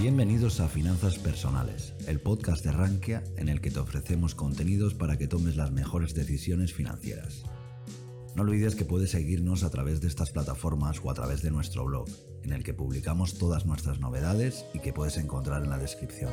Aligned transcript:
Bienvenidos 0.00 0.60
a 0.60 0.68
Finanzas 0.68 1.18
Personales, 1.18 1.94
el 2.08 2.20
podcast 2.20 2.64
de 2.64 2.72
Rankia 2.72 3.22
en 3.36 3.50
el 3.50 3.60
que 3.60 3.70
te 3.70 3.80
ofrecemos 3.80 4.34
contenidos 4.34 4.94
para 4.94 5.18
que 5.18 5.28
tomes 5.28 5.56
las 5.56 5.72
mejores 5.72 6.14
decisiones 6.14 6.72
financieras. 6.72 7.44
No 8.34 8.40
olvides 8.40 8.76
que 8.76 8.86
puedes 8.86 9.10
seguirnos 9.10 9.62
a 9.62 9.68
través 9.68 10.00
de 10.00 10.08
estas 10.08 10.30
plataformas 10.30 11.02
o 11.04 11.10
a 11.10 11.14
través 11.14 11.42
de 11.42 11.50
nuestro 11.50 11.84
blog, 11.84 12.08
en 12.42 12.54
el 12.54 12.64
que 12.64 12.72
publicamos 12.72 13.36
todas 13.36 13.66
nuestras 13.66 14.00
novedades 14.00 14.64
y 14.72 14.78
que 14.78 14.94
puedes 14.94 15.18
encontrar 15.18 15.62
en 15.62 15.68
la 15.68 15.76
descripción. 15.76 16.32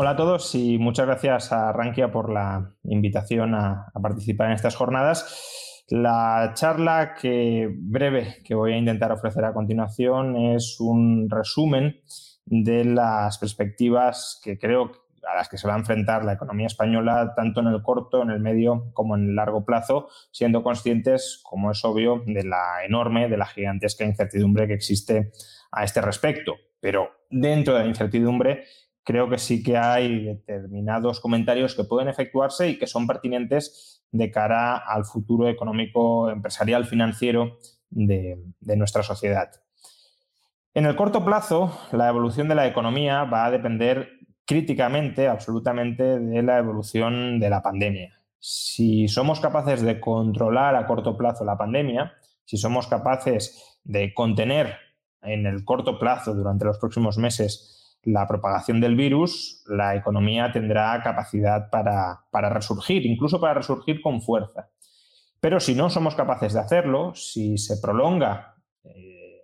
Hola 0.00 0.10
a 0.10 0.16
todos 0.16 0.54
y 0.54 0.78
muchas 0.78 1.06
gracias 1.06 1.52
a 1.52 1.72
Rankia 1.72 2.12
por 2.12 2.32
la 2.32 2.72
invitación 2.84 3.56
a, 3.56 3.90
participar 4.00 4.46
en 4.46 4.52
estas 4.52 4.76
jornadas. 4.76 5.56
La 5.90 6.52
charla 6.54 7.14
que 7.14 7.68
breve 7.72 8.36
que 8.44 8.54
voy 8.54 8.72
a 8.72 8.76
intentar 8.76 9.10
ofrecer 9.10 9.44
a 9.44 9.54
continuación 9.54 10.36
es 10.36 10.78
un 10.80 11.30
resumen 11.30 12.00
de 12.44 12.84
las 12.84 13.38
perspectivas 13.38 14.38
que 14.44 14.58
creo 14.58 14.92
a 15.26 15.34
las 15.34 15.48
que 15.48 15.58
se 15.58 15.66
va 15.66 15.74
a 15.74 15.78
enfrentar 15.78 16.24
la 16.24 16.34
economía 16.34 16.66
española 16.66 17.32
tanto 17.34 17.60
en 17.60 17.68
el 17.68 17.82
corto, 17.82 18.22
en 18.22 18.30
el 18.30 18.40
medio 18.40 18.90
como 18.92 19.16
en 19.16 19.30
el 19.30 19.36
largo 19.36 19.64
plazo, 19.64 20.08
siendo 20.30 20.62
conscientes, 20.62 21.40
como 21.42 21.70
es 21.70 21.84
obvio, 21.84 22.22
de 22.26 22.44
la 22.44 22.84
enorme, 22.84 23.28
de 23.28 23.36
la 23.36 23.46
gigantesca 23.46 24.04
incertidumbre 24.04 24.66
que 24.66 24.74
existe 24.74 25.32
a 25.72 25.84
este 25.84 26.00
respecto. 26.00 26.54
Pero 26.80 27.10
dentro 27.30 27.74
de 27.74 27.80
la 27.80 27.86
incertidumbre 27.86 28.64
creo 29.04 29.28
que 29.30 29.38
sí 29.38 29.62
que 29.62 29.76
hay 29.76 30.24
determinados 30.24 31.20
comentarios 31.20 31.74
que 31.74 31.84
pueden 31.84 32.08
efectuarse 32.08 32.68
y 32.68 32.78
que 32.78 32.86
son 32.86 33.06
pertinentes 33.06 33.97
de 34.10 34.30
cara 34.30 34.76
al 34.76 35.04
futuro 35.04 35.48
económico, 35.48 36.30
empresarial, 36.30 36.86
financiero 36.86 37.58
de, 37.90 38.38
nuestra 38.60 39.02
sociedad. 39.02 39.50
En 40.74 40.86
el 40.86 40.96
corto 40.96 41.24
plazo, 41.24 41.76
la 41.92 42.08
evolución 42.08 42.48
de 42.48 42.54
la 42.54 42.66
economía 42.66 43.24
va 43.24 43.46
a 43.46 43.50
depender 43.50 44.10
críticamente, 44.44 45.28
absolutamente, 45.28 46.18
de 46.18 46.42
la 46.42 46.58
evolución 46.58 47.40
de 47.40 47.50
la 47.50 47.62
pandemia. 47.62 48.14
Si 48.38 49.08
somos 49.08 49.40
capaces 49.40 49.82
de 49.82 50.00
controlar 50.00 50.76
a 50.76 50.86
corto 50.86 51.16
plazo 51.16 51.44
la 51.44 51.58
pandemia, 51.58 52.14
si 52.44 52.56
somos 52.56 52.86
capaces 52.86 53.78
de 53.84 54.14
contener 54.14 54.76
en 55.22 55.46
el 55.46 55.64
corto 55.64 55.98
plazo 55.98 56.34
durante 56.34 56.64
los 56.64 56.78
próximos 56.78 57.18
meses 57.18 57.77
la 58.02 58.26
propagación 58.26 58.80
del 58.80 58.96
virus, 58.96 59.62
la 59.66 59.94
economía 59.96 60.52
tendrá 60.52 61.00
capacidad 61.02 61.68
para, 61.70 62.48
resurgir, 62.50 63.04
incluso 63.06 63.40
para 63.40 63.54
resurgir 63.54 64.00
con 64.00 64.22
fuerza. 64.22 64.70
Pero 65.40 65.60
si 65.60 65.74
no 65.74 65.90
somos 65.90 66.14
capaces 66.14 66.52
de 66.52 66.60
hacerlo, 66.60 67.14
si 67.14 67.58
se 67.58 67.78
prolonga 67.78 68.56
eh, 68.84 69.42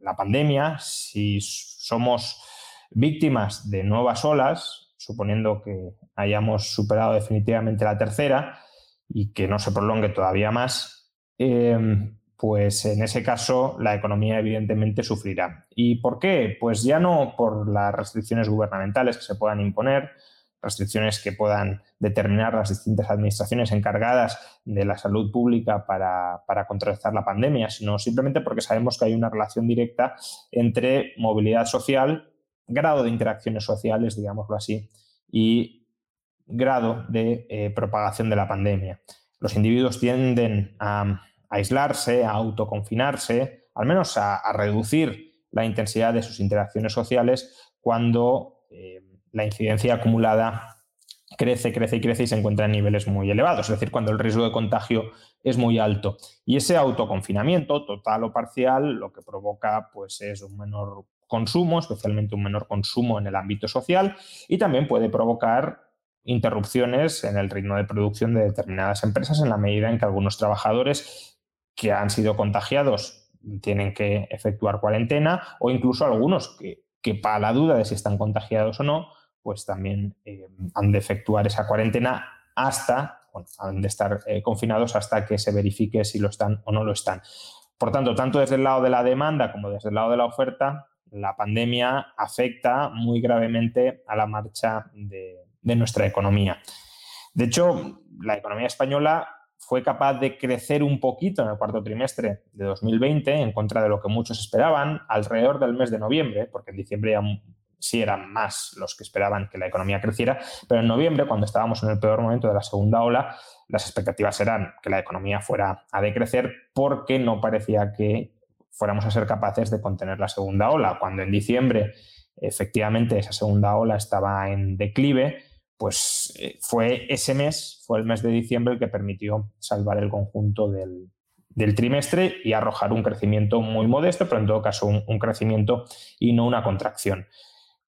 la 0.00 0.16
pandemia, 0.16 0.78
si 0.78 1.40
somos 1.40 2.42
víctimas 2.90 3.70
de 3.70 3.84
nuevas 3.84 4.24
olas, 4.24 4.94
suponiendo 4.96 5.62
que 5.62 5.94
hayamos 6.16 6.74
superado 6.74 7.14
definitivamente 7.14 7.84
la 7.84 7.98
tercera 7.98 8.60
y 9.08 9.32
que 9.32 9.48
no 9.48 9.58
se 9.58 9.72
prolongue 9.72 10.08
todavía 10.08 10.50
más, 10.50 11.12
eh, 11.38 12.12
pues 12.40 12.86
en 12.86 13.02
ese 13.02 13.22
caso 13.22 13.76
la 13.80 13.94
economía 13.94 14.38
evidentemente 14.38 15.02
sufrirá. 15.02 15.66
¿Y 15.74 15.96
por 15.96 16.18
qué? 16.18 16.56
Pues 16.58 16.82
ya 16.82 16.98
no 16.98 17.34
por 17.36 17.68
las 17.68 17.94
restricciones 17.94 18.48
gubernamentales 18.48 19.18
que 19.18 19.24
se 19.24 19.34
puedan 19.34 19.60
imponer, 19.60 20.12
restricciones 20.62 21.22
que 21.22 21.32
puedan 21.32 21.82
determinar 21.98 22.54
las 22.54 22.70
distintas 22.70 23.10
administraciones 23.10 23.72
encargadas 23.72 24.38
de 24.64 24.86
la 24.86 24.96
salud 24.96 25.30
pública 25.30 25.84
para, 25.86 26.42
para, 26.46 26.66
contrarrestar 26.66 27.12
la 27.12 27.26
pandemia, 27.26 27.68
sino 27.68 27.98
simplemente 27.98 28.40
porque 28.40 28.62
sabemos 28.62 28.98
que 28.98 29.04
hay 29.04 29.14
una 29.14 29.28
relación 29.28 29.66
directa 29.66 30.16
entre 30.50 31.12
movilidad 31.18 31.66
social, 31.66 32.32
grado 32.66 33.02
de 33.02 33.10
interacciones 33.10 33.64
sociales, 33.64 34.16
digámoslo 34.16 34.56
así, 34.56 34.90
y 35.30 35.86
grado 36.46 37.04
de 37.08 37.46
eh, 37.50 37.70
propagación 37.70 38.30
de 38.30 38.36
la 38.36 38.48
pandemia. 38.48 39.00
Los 39.40 39.56
individuos 39.56 40.00
tienden 40.00 40.76
a 40.78 41.22
aislarse, 41.50 42.24
a 42.24 42.30
autoconfinarse, 42.30 43.68
al 43.74 43.86
menos 43.86 44.16
a, 44.16 44.40
reducir 44.52 45.44
la 45.50 45.64
intensidad 45.64 46.14
de 46.14 46.22
sus 46.22 46.40
interacciones 46.40 46.92
sociales 46.92 47.72
cuando 47.80 48.64
eh, 48.70 49.02
la 49.32 49.44
incidencia 49.44 49.94
acumulada 49.94 50.76
crece, 51.36 51.72
crece 51.72 51.96
y 51.96 52.00
crece 52.00 52.22
y 52.24 52.26
se 52.26 52.36
encuentra 52.36 52.66
en 52.66 52.72
niveles 52.72 53.06
muy 53.06 53.30
elevados, 53.30 53.66
es 53.66 53.72
decir, 53.72 53.90
cuando 53.90 54.12
el 54.12 54.18
riesgo 54.18 54.44
de 54.44 54.52
contagio 54.52 55.10
es 55.42 55.56
muy 55.56 55.78
alto. 55.78 56.16
Y 56.44 56.56
ese 56.56 56.76
autoconfinamiento, 56.76 57.84
total 57.84 58.24
o 58.24 58.32
parcial, 58.32 58.94
lo 58.94 59.12
que 59.12 59.22
provoca 59.22 59.90
pues, 59.92 60.20
es 60.20 60.42
un 60.42 60.56
menor 60.56 61.06
consumo, 61.26 61.78
especialmente 61.78 62.34
un 62.34 62.42
menor 62.42 62.66
consumo 62.66 63.18
en 63.18 63.26
el 63.26 63.36
ámbito 63.36 63.68
social, 63.68 64.16
y 64.48 64.58
también 64.58 64.86
puede 64.86 65.08
provocar 65.08 65.90
interrupciones 66.24 67.24
en 67.24 67.38
el 67.38 67.48
ritmo 67.48 67.76
de 67.76 67.84
producción 67.84 68.34
de 68.34 68.42
determinadas 68.42 69.02
empresas 69.04 69.40
en 69.40 69.48
la 69.48 69.56
medida 69.56 69.90
en 69.90 69.98
que 69.98 70.04
algunos 70.04 70.36
trabajadores 70.36 71.39
que 71.74 71.92
han 71.92 72.10
sido 72.10 72.36
contagiados 72.36 73.20
tienen 73.60 73.94
que 73.94 74.28
efectuar 74.30 74.80
cuarentena 74.80 75.56
o 75.60 75.70
incluso 75.70 76.04
algunos 76.04 76.58
que, 76.58 77.14
para 77.14 77.38
la 77.38 77.52
duda 77.52 77.76
de 77.76 77.84
si 77.84 77.94
están 77.94 78.18
contagiados 78.18 78.80
o 78.80 78.82
no, 78.82 79.08
pues 79.42 79.64
también 79.64 80.14
eh, 80.24 80.46
han 80.74 80.92
de 80.92 80.98
efectuar 80.98 81.46
esa 81.46 81.66
cuarentena 81.66 82.26
hasta, 82.54 83.22
bueno, 83.32 83.48
han 83.58 83.80
de 83.80 83.88
estar 83.88 84.20
eh, 84.26 84.42
confinados 84.42 84.96
hasta 84.96 85.24
que 85.24 85.38
se 85.38 85.52
verifique 85.52 86.04
si 86.04 86.18
lo 86.18 86.28
están 86.28 86.60
o 86.64 86.72
no 86.72 86.84
lo 86.84 86.92
están. 86.92 87.22
Por 87.78 87.90
tanto, 87.90 88.14
tanto 88.14 88.40
desde 88.40 88.56
el 88.56 88.64
lado 88.64 88.82
de 88.82 88.90
la 88.90 89.02
demanda 89.02 89.52
como 89.52 89.70
desde 89.70 89.88
el 89.88 89.94
lado 89.94 90.10
de 90.10 90.18
la 90.18 90.26
oferta, 90.26 90.88
la 91.10 91.34
pandemia 91.34 92.12
afecta 92.16 92.90
muy 92.90 93.20
gravemente 93.20 94.04
a 94.06 94.14
la 94.14 94.26
marcha 94.26 94.90
de 94.92 95.76
nuestra 95.76 96.06
economía. 96.06 96.58
De 97.32 97.44
hecho, 97.44 98.02
la 98.20 98.36
economía 98.36 98.66
española 98.66 99.39
fue 99.60 99.82
capaz 99.82 100.14
de 100.14 100.36
crecer 100.38 100.82
un 100.82 100.98
poquito 100.98 101.42
en 101.42 101.50
el 101.50 101.58
cuarto 101.58 101.82
trimestre 101.82 102.42
de 102.52 102.64
2020, 102.64 103.32
en 103.32 103.52
contra 103.52 103.82
de 103.82 103.88
lo 103.88 104.00
que 104.00 104.08
muchos 104.08 104.40
esperaban, 104.40 105.02
alrededor 105.08 105.60
del 105.60 105.74
mes 105.74 105.90
de 105.90 105.98
noviembre, 105.98 106.46
porque 106.46 106.70
en 106.70 106.78
diciembre 106.78 107.12
ya 107.12 107.22
sí 107.78 108.02
eran 108.02 108.32
más 108.32 108.74
los 108.78 108.96
que 108.96 109.04
esperaban 109.04 109.48
que 109.48 109.58
la 109.58 109.66
economía 109.66 110.00
creciera, 110.00 110.38
pero 110.68 110.80
en 110.80 110.88
noviembre, 110.88 111.26
cuando 111.26 111.46
estábamos 111.46 111.82
en 111.82 111.90
el 111.90 111.98
peor 111.98 112.20
momento 112.20 112.48
de 112.48 112.54
la 112.54 112.62
segunda 112.62 113.02
ola, 113.02 113.36
las 113.68 113.86
expectativas 113.86 114.40
eran 114.40 114.74
que 114.82 114.90
la 114.90 114.98
economía 114.98 115.40
fuera 115.40 115.86
a 115.92 116.00
decrecer 116.00 116.52
porque 116.74 117.18
no 117.18 117.40
parecía 117.40 117.92
que 117.92 118.34
fuéramos 118.70 119.04
a 119.04 119.10
ser 119.10 119.26
capaces 119.26 119.70
de 119.70 119.80
contener 119.80 120.18
la 120.18 120.28
segunda 120.28 120.70
ola. 120.70 120.98
Cuando 120.98 121.22
en 121.22 121.30
diciembre 121.30 121.94
efectivamente 122.36 123.18
esa 123.18 123.32
segunda 123.32 123.76
ola 123.76 123.96
estaba 123.96 124.50
en 124.50 124.76
declive, 124.76 125.42
pues 125.80 126.34
eh, 126.38 126.58
fue 126.60 127.06
ese 127.08 127.32
mes, 127.32 127.82
fue 127.86 127.98
el 127.98 128.04
mes 128.04 128.22
de 128.22 128.28
diciembre 128.28 128.74
el 128.74 128.78
que 128.78 128.88
permitió 128.88 129.50
salvar 129.58 129.96
el 129.96 130.10
conjunto 130.10 130.70
del, 130.70 131.10
trimestre 131.74 132.36
y 132.44 132.52
arrojar 132.52 132.92
un 132.92 133.02
crecimiento 133.02 133.62
muy 133.62 133.86
modesto, 133.86 134.28
pero 134.28 134.42
en 134.42 134.46
todo 134.46 134.60
caso 134.60 134.86
un, 134.86 135.18
crecimiento 135.18 135.86
y 136.18 136.34
no 136.34 136.46
una 136.46 136.62
contracción. 136.62 137.26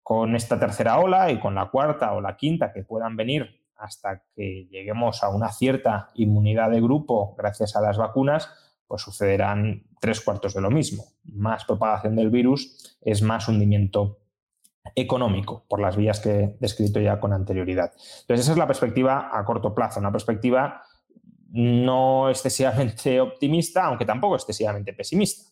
Con 0.02 0.34
esta 0.34 0.58
tercera 0.58 0.98
ola 1.00 1.30
y 1.30 1.38
con 1.38 1.54
la 1.54 1.68
cuarta 1.68 2.14
o 2.14 2.22
la 2.22 2.38
quinta 2.38 2.72
que 2.72 2.82
puedan 2.82 3.14
venir 3.14 3.60
hasta 3.76 4.22
que 4.34 4.66
lleguemos 4.70 5.22
a 5.22 5.28
una 5.28 5.52
cierta 5.52 6.08
inmunidad 6.14 6.70
de 6.70 6.80
grupo 6.80 7.34
gracias 7.36 7.76
a 7.76 7.82
las 7.82 7.98
vacunas, 7.98 8.48
pues 8.86 9.02
sucederán 9.02 9.84
tres 10.00 10.22
cuartos 10.22 10.54
de 10.54 10.62
lo 10.62 10.70
mismo. 10.70 11.04
Más 11.24 11.66
propagación 11.66 12.16
del 12.16 12.30
virus 12.30 12.98
es 13.02 13.20
más 13.20 13.48
hundimiento 13.48 14.21
económico, 14.94 15.64
por 15.68 15.80
las 15.80 15.96
vías 15.96 16.20
que 16.20 16.30
he 16.30 16.56
descrito 16.60 17.00
ya 17.00 17.20
con 17.20 17.32
anterioridad. 17.32 17.92
Entonces, 18.22 18.40
esa 18.40 18.52
es 18.52 18.58
la 18.58 18.66
perspectiva 18.66 19.30
a 19.32 19.44
corto 19.44 19.74
plazo, 19.74 20.00
una 20.00 20.12
perspectiva 20.12 20.82
no 21.52 22.30
excesivamente 22.30 23.20
optimista, 23.20 23.84
aunque 23.84 24.04
tampoco 24.04 24.34
excesivamente 24.36 24.92
pesimista. 24.92 25.50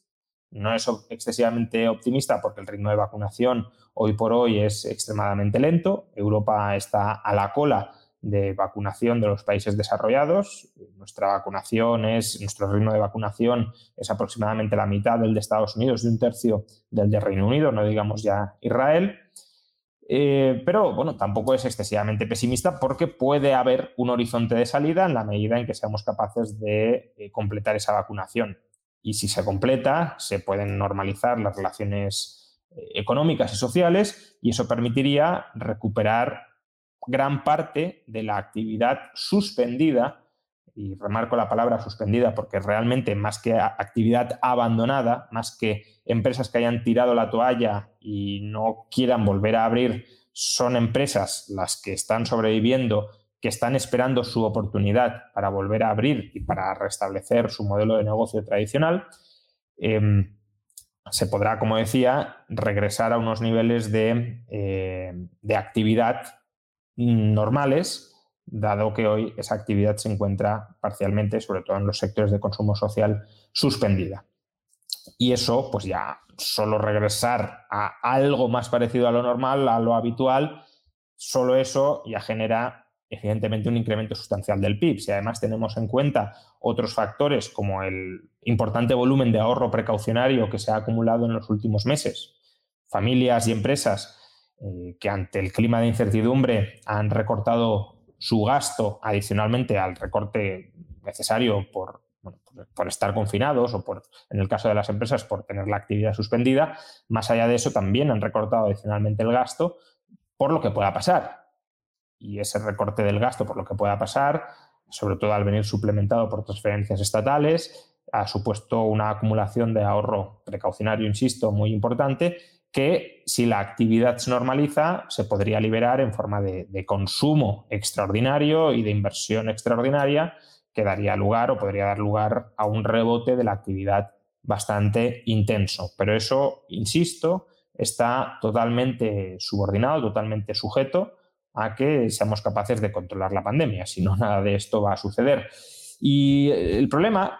No 0.52 0.74
es 0.74 0.88
excesivamente 1.10 1.88
optimista 1.88 2.40
porque 2.42 2.60
el 2.60 2.66
ritmo 2.66 2.90
de 2.90 2.96
vacunación 2.96 3.68
hoy 3.94 4.14
por 4.14 4.32
hoy 4.32 4.58
es 4.58 4.84
extremadamente 4.84 5.60
lento. 5.60 6.10
Europa 6.16 6.74
está 6.74 7.12
a 7.12 7.34
la 7.34 7.52
cola 7.52 7.92
de 8.22 8.52
vacunación 8.52 9.20
de 9.20 9.28
los 9.28 9.44
países 9.44 9.76
desarrollados. 9.76 10.72
Nuestra 10.96 11.28
vacunación 11.28 12.04
es, 12.04 12.40
nuestro 12.40 12.70
ritmo 12.72 12.92
de 12.92 12.98
vacunación 12.98 13.72
es 13.96 14.10
aproximadamente 14.10 14.76
la 14.76 14.86
mitad 14.86 15.18
del 15.18 15.34
de 15.34 15.40
Estados 15.40 15.76
Unidos 15.76 16.04
y 16.04 16.08
un 16.08 16.18
tercio 16.18 16.64
del 16.90 17.10
de 17.10 17.20
Reino 17.20 17.46
Unido, 17.46 17.72
no 17.72 17.84
digamos 17.84 18.22
ya 18.22 18.56
Israel. 18.60 19.18
Eh, 20.12 20.62
pero 20.66 20.92
bueno, 20.92 21.16
tampoco 21.16 21.54
es 21.54 21.64
excesivamente 21.64 22.26
pesimista 22.26 22.80
porque 22.80 23.06
puede 23.06 23.54
haber 23.54 23.94
un 23.96 24.10
horizonte 24.10 24.56
de 24.56 24.66
salida 24.66 25.06
en 25.06 25.14
la 25.14 25.22
medida 25.22 25.58
en 25.58 25.66
que 25.66 25.74
seamos 25.74 26.02
capaces 26.02 26.58
de 26.58 27.14
eh, 27.16 27.30
completar 27.30 27.76
esa 27.76 27.92
vacunación. 27.92 28.58
Y 29.02 29.14
si 29.14 29.28
se 29.28 29.44
completa, 29.44 30.16
se 30.18 30.40
pueden 30.40 30.76
normalizar 30.76 31.38
las 31.38 31.56
relaciones 31.56 32.60
eh, 32.70 32.88
económicas 32.96 33.52
y 33.52 33.56
sociales 33.56 34.36
y 34.42 34.50
eso 34.50 34.66
permitiría 34.66 35.46
recuperar 35.54 36.49
gran 37.06 37.44
parte 37.44 38.04
de 38.06 38.22
la 38.22 38.36
actividad 38.36 39.10
suspendida 39.14 40.24
y 40.74 40.94
remarco 40.94 41.36
la 41.36 41.48
palabra 41.48 41.80
suspendida 41.80 42.34
porque 42.34 42.60
realmente 42.60 43.14
más 43.14 43.40
que 43.40 43.54
actividad 43.54 44.38
abandonada, 44.42 45.28
más 45.30 45.56
que 45.58 45.82
empresas 46.04 46.48
que 46.48 46.58
hayan 46.58 46.84
tirado 46.84 47.14
la 47.14 47.30
toalla 47.30 47.90
y 48.00 48.40
no 48.42 48.86
quieran 48.90 49.24
volver 49.24 49.56
a 49.56 49.64
abrir, 49.64 50.06
son 50.32 50.76
empresas 50.76 51.46
las 51.48 51.80
que 51.80 51.92
están 51.92 52.24
sobreviviendo, 52.26 53.08
que 53.40 53.48
están 53.48 53.74
esperando 53.74 54.22
su 54.24 54.44
oportunidad 54.44 55.24
para 55.34 55.48
volver 55.48 55.82
a 55.82 55.90
abrir 55.90 56.30
y 56.34 56.40
para 56.40 56.74
restablecer 56.74 57.50
su 57.50 57.64
modelo 57.64 57.96
de 57.96 58.04
negocio 58.04 58.44
tradicional. 58.44 59.06
Em, 59.76 60.36
se 61.10 61.26
podrá, 61.26 61.58
como 61.58 61.76
decía, 61.76 62.44
regresar 62.48 63.12
a 63.12 63.18
unos 63.18 63.40
niveles 63.40 63.90
de, 63.90 64.44
eh, 64.48 65.12
de 65.42 65.56
actividad 65.56 66.39
normales 67.06 68.10
dado 68.50 68.92
que 68.92 69.06
hoy 69.06 69.32
esa 69.36 69.54
actividad 69.54 69.96
se 69.96 70.12
encuentra 70.12 70.76
parcialmente, 70.80 71.40
sobre 71.40 71.62
todo 71.62 71.76
en 71.76 71.86
los 71.86 71.98
sectores 71.98 72.32
de 72.32 72.40
consumo 72.40 72.74
social, 72.74 73.26
suspendida. 73.52 74.26
Y 75.18 75.32
eso, 75.32 75.70
pues 75.70 75.84
ya 75.84 76.20
solo 76.36 76.78
regresar 76.78 77.66
a 77.70 77.92
algo 78.02 78.48
más 78.48 78.68
parecido 78.68 79.06
a 79.06 79.12
lo 79.12 79.22
normal, 79.22 79.68
a 79.68 79.78
lo 79.78 79.94
habitual, 79.94 80.64
solo 81.16 81.54
eso 81.56 82.02
ya 82.06 82.20
genera 82.20 82.86
evidentemente 83.08 83.68
un 83.68 83.76
incremento 83.76 84.14
sustancial 84.14 84.60
del 84.60 84.78
PIB. 84.78 85.00
Si 85.00 85.12
además 85.12 85.40
tenemos 85.40 85.76
en 85.76 85.88
cuenta 85.88 86.34
otros 86.60 86.94
factores 86.94 87.50
como 87.50 87.82
el 87.82 88.30
importante 88.42 88.94
volumen 88.94 89.32
de 89.32 89.40
ahorro 89.40 89.70
precaucionario 89.70 90.48
que 90.48 90.58
se 90.58 90.70
ha 90.70 90.76
acumulado 90.76 91.26
en 91.26 91.34
los 91.34 91.50
últimos 91.50 91.86
meses, 91.86 92.34
familias 92.88 93.46
y 93.48 93.52
empresas 93.52 94.19
eh, 94.62 94.98
que 95.00 95.08
ante 95.08 95.38
el 95.38 95.52
clima 95.52 95.80
de 95.80 95.86
incertidumbre 95.86 96.80
han 96.84 97.08
recortado 97.08 97.96
su 98.18 98.44
gasto 98.44 99.00
adicionalmente 99.02 99.78
al 99.78 99.96
recorte 99.96 100.74
necesario 101.02 101.70
por, 101.72 102.02
por, 102.74 102.86
estar 102.86 103.14
confinados 103.14 103.72
o 103.72 103.82
por, 103.82 104.02
en 104.28 104.38
el 104.38 104.48
caso 104.48 104.68
de 104.68 104.74
las 104.74 104.90
empresas, 104.90 105.24
por 105.24 105.44
tener 105.44 105.66
la 105.66 105.78
actividad 105.78 106.12
suspendida, 106.12 106.76
más 107.08 107.30
allá 107.30 107.48
de 107.48 107.54
eso 107.54 107.72
también 107.72 108.10
han 108.10 108.20
recortado 108.20 108.66
adicionalmente 108.66 109.22
el 109.22 109.32
gasto 109.32 109.78
por 110.36 110.52
lo 110.52 110.60
que 110.60 110.70
pueda 110.70 110.92
pasar. 110.92 111.48
Y 112.18 112.38
ese 112.38 112.58
recorte 112.58 113.02
del 113.02 113.18
gasto 113.18 113.46
por 113.46 113.56
lo 113.56 113.64
que 113.64 113.74
pueda 113.74 113.98
pasar, 113.98 114.48
sobre 114.90 115.16
todo 115.16 115.32
al 115.32 115.44
venir 115.44 115.64
suplementado 115.64 116.28
por 116.28 116.44
transferencias 116.44 117.00
estatales, 117.00 117.96
ha 118.12 118.26
supuesto 118.26 118.82
una 118.82 119.08
acumulación 119.08 119.72
de 119.72 119.84
ahorro 119.84 120.42
precaucionario, 120.44 121.06
insisto, 121.06 121.50
muy 121.50 121.72
importante 121.72 122.36
que 122.72 123.22
si 123.26 123.46
la 123.46 123.58
actividad 123.58 124.18
se 124.18 124.30
normaliza, 124.30 125.04
se 125.08 125.24
podría 125.24 125.60
liberar 125.60 126.00
en 126.00 126.14
forma 126.14 126.40
de, 126.40 126.84
consumo 126.86 127.66
extraordinario 127.70 128.72
y 128.72 128.82
de 128.82 128.90
inversión 128.90 129.48
extraordinaria 129.48 130.34
que 130.72 130.84
daría 130.84 131.16
lugar 131.16 131.50
o 131.50 131.58
podría 131.58 131.86
dar 131.86 131.98
lugar 131.98 132.52
a 132.56 132.66
un 132.66 132.84
rebote 132.84 133.36
de 133.36 133.44
la 133.44 133.52
actividad 133.52 134.12
bastante 134.42 135.22
intenso. 135.26 135.90
Pero 135.98 136.14
eso, 136.14 136.64
insisto, 136.68 137.48
está 137.74 138.38
totalmente 138.40 139.36
subordinado, 139.40 140.02
totalmente 140.02 140.54
sujeto 140.54 141.14
a 141.54 141.74
que 141.74 142.08
seamos 142.10 142.40
capaces 142.40 142.80
de 142.80 142.92
controlar 142.92 143.32
la 143.32 143.42
pandemia. 143.42 143.84
Si 143.86 144.02
no, 144.02 144.16
nada 144.18 144.42
de 144.42 144.54
esto 144.54 144.80
va 144.80 144.92
a 144.92 144.96
suceder. 144.96 145.48
Y 146.00 146.50
el 146.52 146.88
problema, 146.88 147.36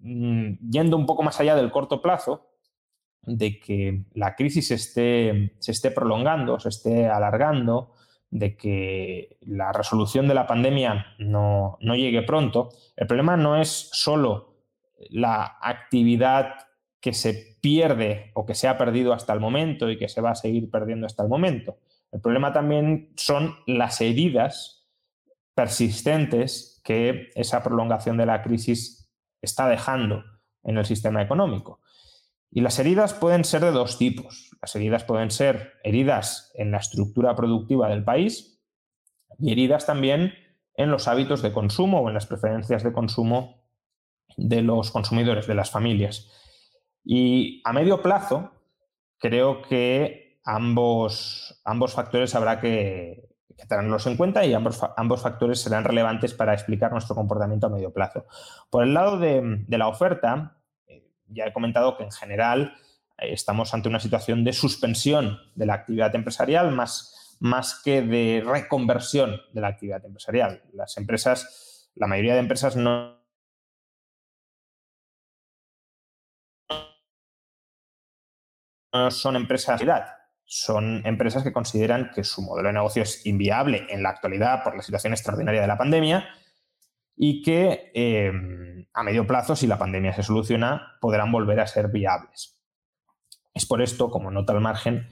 mm, 0.00 0.70
yendo 0.70 0.96
un 0.96 1.04
poco 1.04 1.22
más 1.22 1.38
allá 1.38 1.54
del 1.54 1.70
corto 1.70 2.00
plazo, 2.00 2.53
de 3.26 3.58
que 3.58 4.04
la 4.14 4.34
crisis 4.34 4.68
se 4.68 4.74
esté, 4.74 5.54
se 5.58 5.72
esté 5.72 5.90
prolongando, 5.90 6.58
se 6.60 6.68
esté 6.68 7.08
alargando, 7.08 7.92
de 8.34 8.56
que 8.56 9.38
la 9.42 9.72
resolución 9.72 10.26
de 10.26 10.34
la 10.34 10.48
pandemia 10.48 11.06
no, 11.18 11.78
llegue 11.80 12.22
pronto, 12.22 12.70
el 12.96 13.06
problema 13.06 13.36
no 13.36 13.56
es 13.56 13.90
solo 13.92 14.56
la 15.10 15.58
actividad 15.62 16.54
que 17.00 17.12
se 17.12 17.58
pierde 17.60 18.32
o 18.34 18.44
que 18.44 18.56
se 18.56 18.66
ha 18.66 18.76
perdido 18.76 19.12
hasta 19.12 19.32
el 19.32 19.38
momento 19.38 19.88
y 19.88 19.96
que 19.96 20.08
se 20.08 20.20
va 20.20 20.30
a 20.30 20.34
seguir 20.34 20.68
perdiendo 20.68 21.06
hasta 21.06 21.22
el 21.22 21.28
momento. 21.28 21.78
El 22.10 22.20
problema 22.20 22.52
también 22.52 23.12
son 23.14 23.54
las 23.68 24.00
heridas 24.00 24.88
persistentes 25.54 26.80
que 26.82 27.28
esa 27.36 27.62
prolongación 27.62 28.16
de 28.16 28.26
la 28.26 28.42
crisis 28.42 29.08
está 29.40 29.68
dejando 29.68 30.24
en 30.64 30.78
el 30.78 30.84
sistema 30.86 31.22
económico. 31.22 31.80
Y 32.54 32.60
las 32.60 32.78
heridas 32.78 33.14
pueden 33.14 33.42
ser 33.42 33.62
de 33.62 33.72
dos 33.72 33.98
tipos. 33.98 34.50
Las 34.62 34.76
heridas 34.76 35.02
pueden 35.02 35.32
ser 35.32 35.72
heridas 35.82 36.52
en 36.54 36.70
la 36.70 36.78
estructura 36.78 37.34
productiva 37.34 37.88
del 37.88 38.04
país 38.04 38.62
y 39.40 39.50
heridas 39.50 39.86
también 39.86 40.34
en 40.76 40.92
los 40.92 41.08
hábitos 41.08 41.42
de 41.42 41.52
consumo 41.52 42.00
o 42.00 42.08
en 42.08 42.14
las 42.14 42.26
preferencias 42.26 42.84
de 42.84 42.92
consumo 42.92 43.64
de 44.36 44.62
los 44.62 44.92
consumidores, 44.92 45.48
de 45.48 45.56
las 45.56 45.72
familias. 45.72 46.30
Y 47.02 47.60
a 47.64 47.72
medio 47.72 48.02
plazo, 48.02 48.52
creo 49.18 49.60
que 49.62 50.40
ambos, 50.44 51.60
ambos 51.64 51.92
factores 51.92 52.36
habrá 52.36 52.60
que, 52.60 53.30
tenerlos 53.68 54.06
en 54.06 54.16
cuenta 54.16 54.44
y 54.44 54.54
ambos, 54.54 54.80
ambos, 54.96 55.22
factores 55.22 55.60
serán 55.60 55.82
relevantes 55.82 56.34
para 56.34 56.54
explicar 56.54 56.92
nuestro 56.92 57.16
comportamiento 57.16 57.66
a 57.66 57.70
medio 57.70 57.92
plazo. 57.92 58.26
Por 58.70 58.84
el 58.84 58.94
lado 58.94 59.18
de, 59.18 59.64
de 59.66 59.78
la 59.78 59.88
oferta, 59.88 60.60
ya 61.28 61.46
he 61.46 61.52
comentado 61.52 61.96
que 61.96 62.04
en 62.04 62.12
general 62.12 62.74
eh, 63.18 63.32
estamos 63.32 63.72
ante 63.74 63.88
una 63.88 64.00
situación 64.00 64.44
de 64.44 64.52
suspensión 64.52 65.38
de 65.54 65.66
la 65.66 65.74
actividad 65.74 66.14
empresarial 66.14 66.70
más, 66.72 67.36
más 67.40 67.80
que 67.82 68.02
de 68.02 68.42
reconversión 68.44 69.40
de 69.52 69.60
la 69.60 69.68
actividad 69.68 70.04
empresarial. 70.04 70.62
Las 70.72 70.96
empresas, 70.96 71.90
la 71.94 72.06
mayoría 72.06 72.34
de 72.34 72.40
empresas 72.40 72.76
no 72.76 73.22
son 79.10 79.34
empresas 79.34 79.80
de 79.80 79.92
son 80.46 81.02
empresas 81.04 81.42
que 81.42 81.52
consideran 81.52 82.10
que 82.14 82.22
su 82.22 82.42
modelo 82.42 82.68
de 82.68 82.74
negocio 82.74 83.02
es 83.02 83.26
inviable 83.26 83.86
en 83.88 84.02
la 84.02 84.10
actualidad 84.10 84.62
por 84.62 84.76
la 84.76 84.82
situación 84.82 85.12
extraordinaria 85.12 85.62
de 85.62 85.66
la 85.66 85.78
pandemia 85.78 86.28
y 87.16 87.42
que 87.42 87.90
em, 87.94 88.86
a 88.92 89.02
medio 89.02 89.26
plazo, 89.26 89.56
si 89.56 89.66
la 89.66 89.78
pandemia 89.78 90.12
se 90.12 90.22
soluciona, 90.22 90.96
podrán 91.00 91.30
volver 91.30 91.60
a 91.60 91.66
ser 91.66 91.88
viables. 91.88 92.58
Es 93.52 93.66
por 93.66 93.82
esto, 93.82 94.10
como 94.10 94.30
nota 94.30 94.52
al 94.52 94.60
margen, 94.60 95.08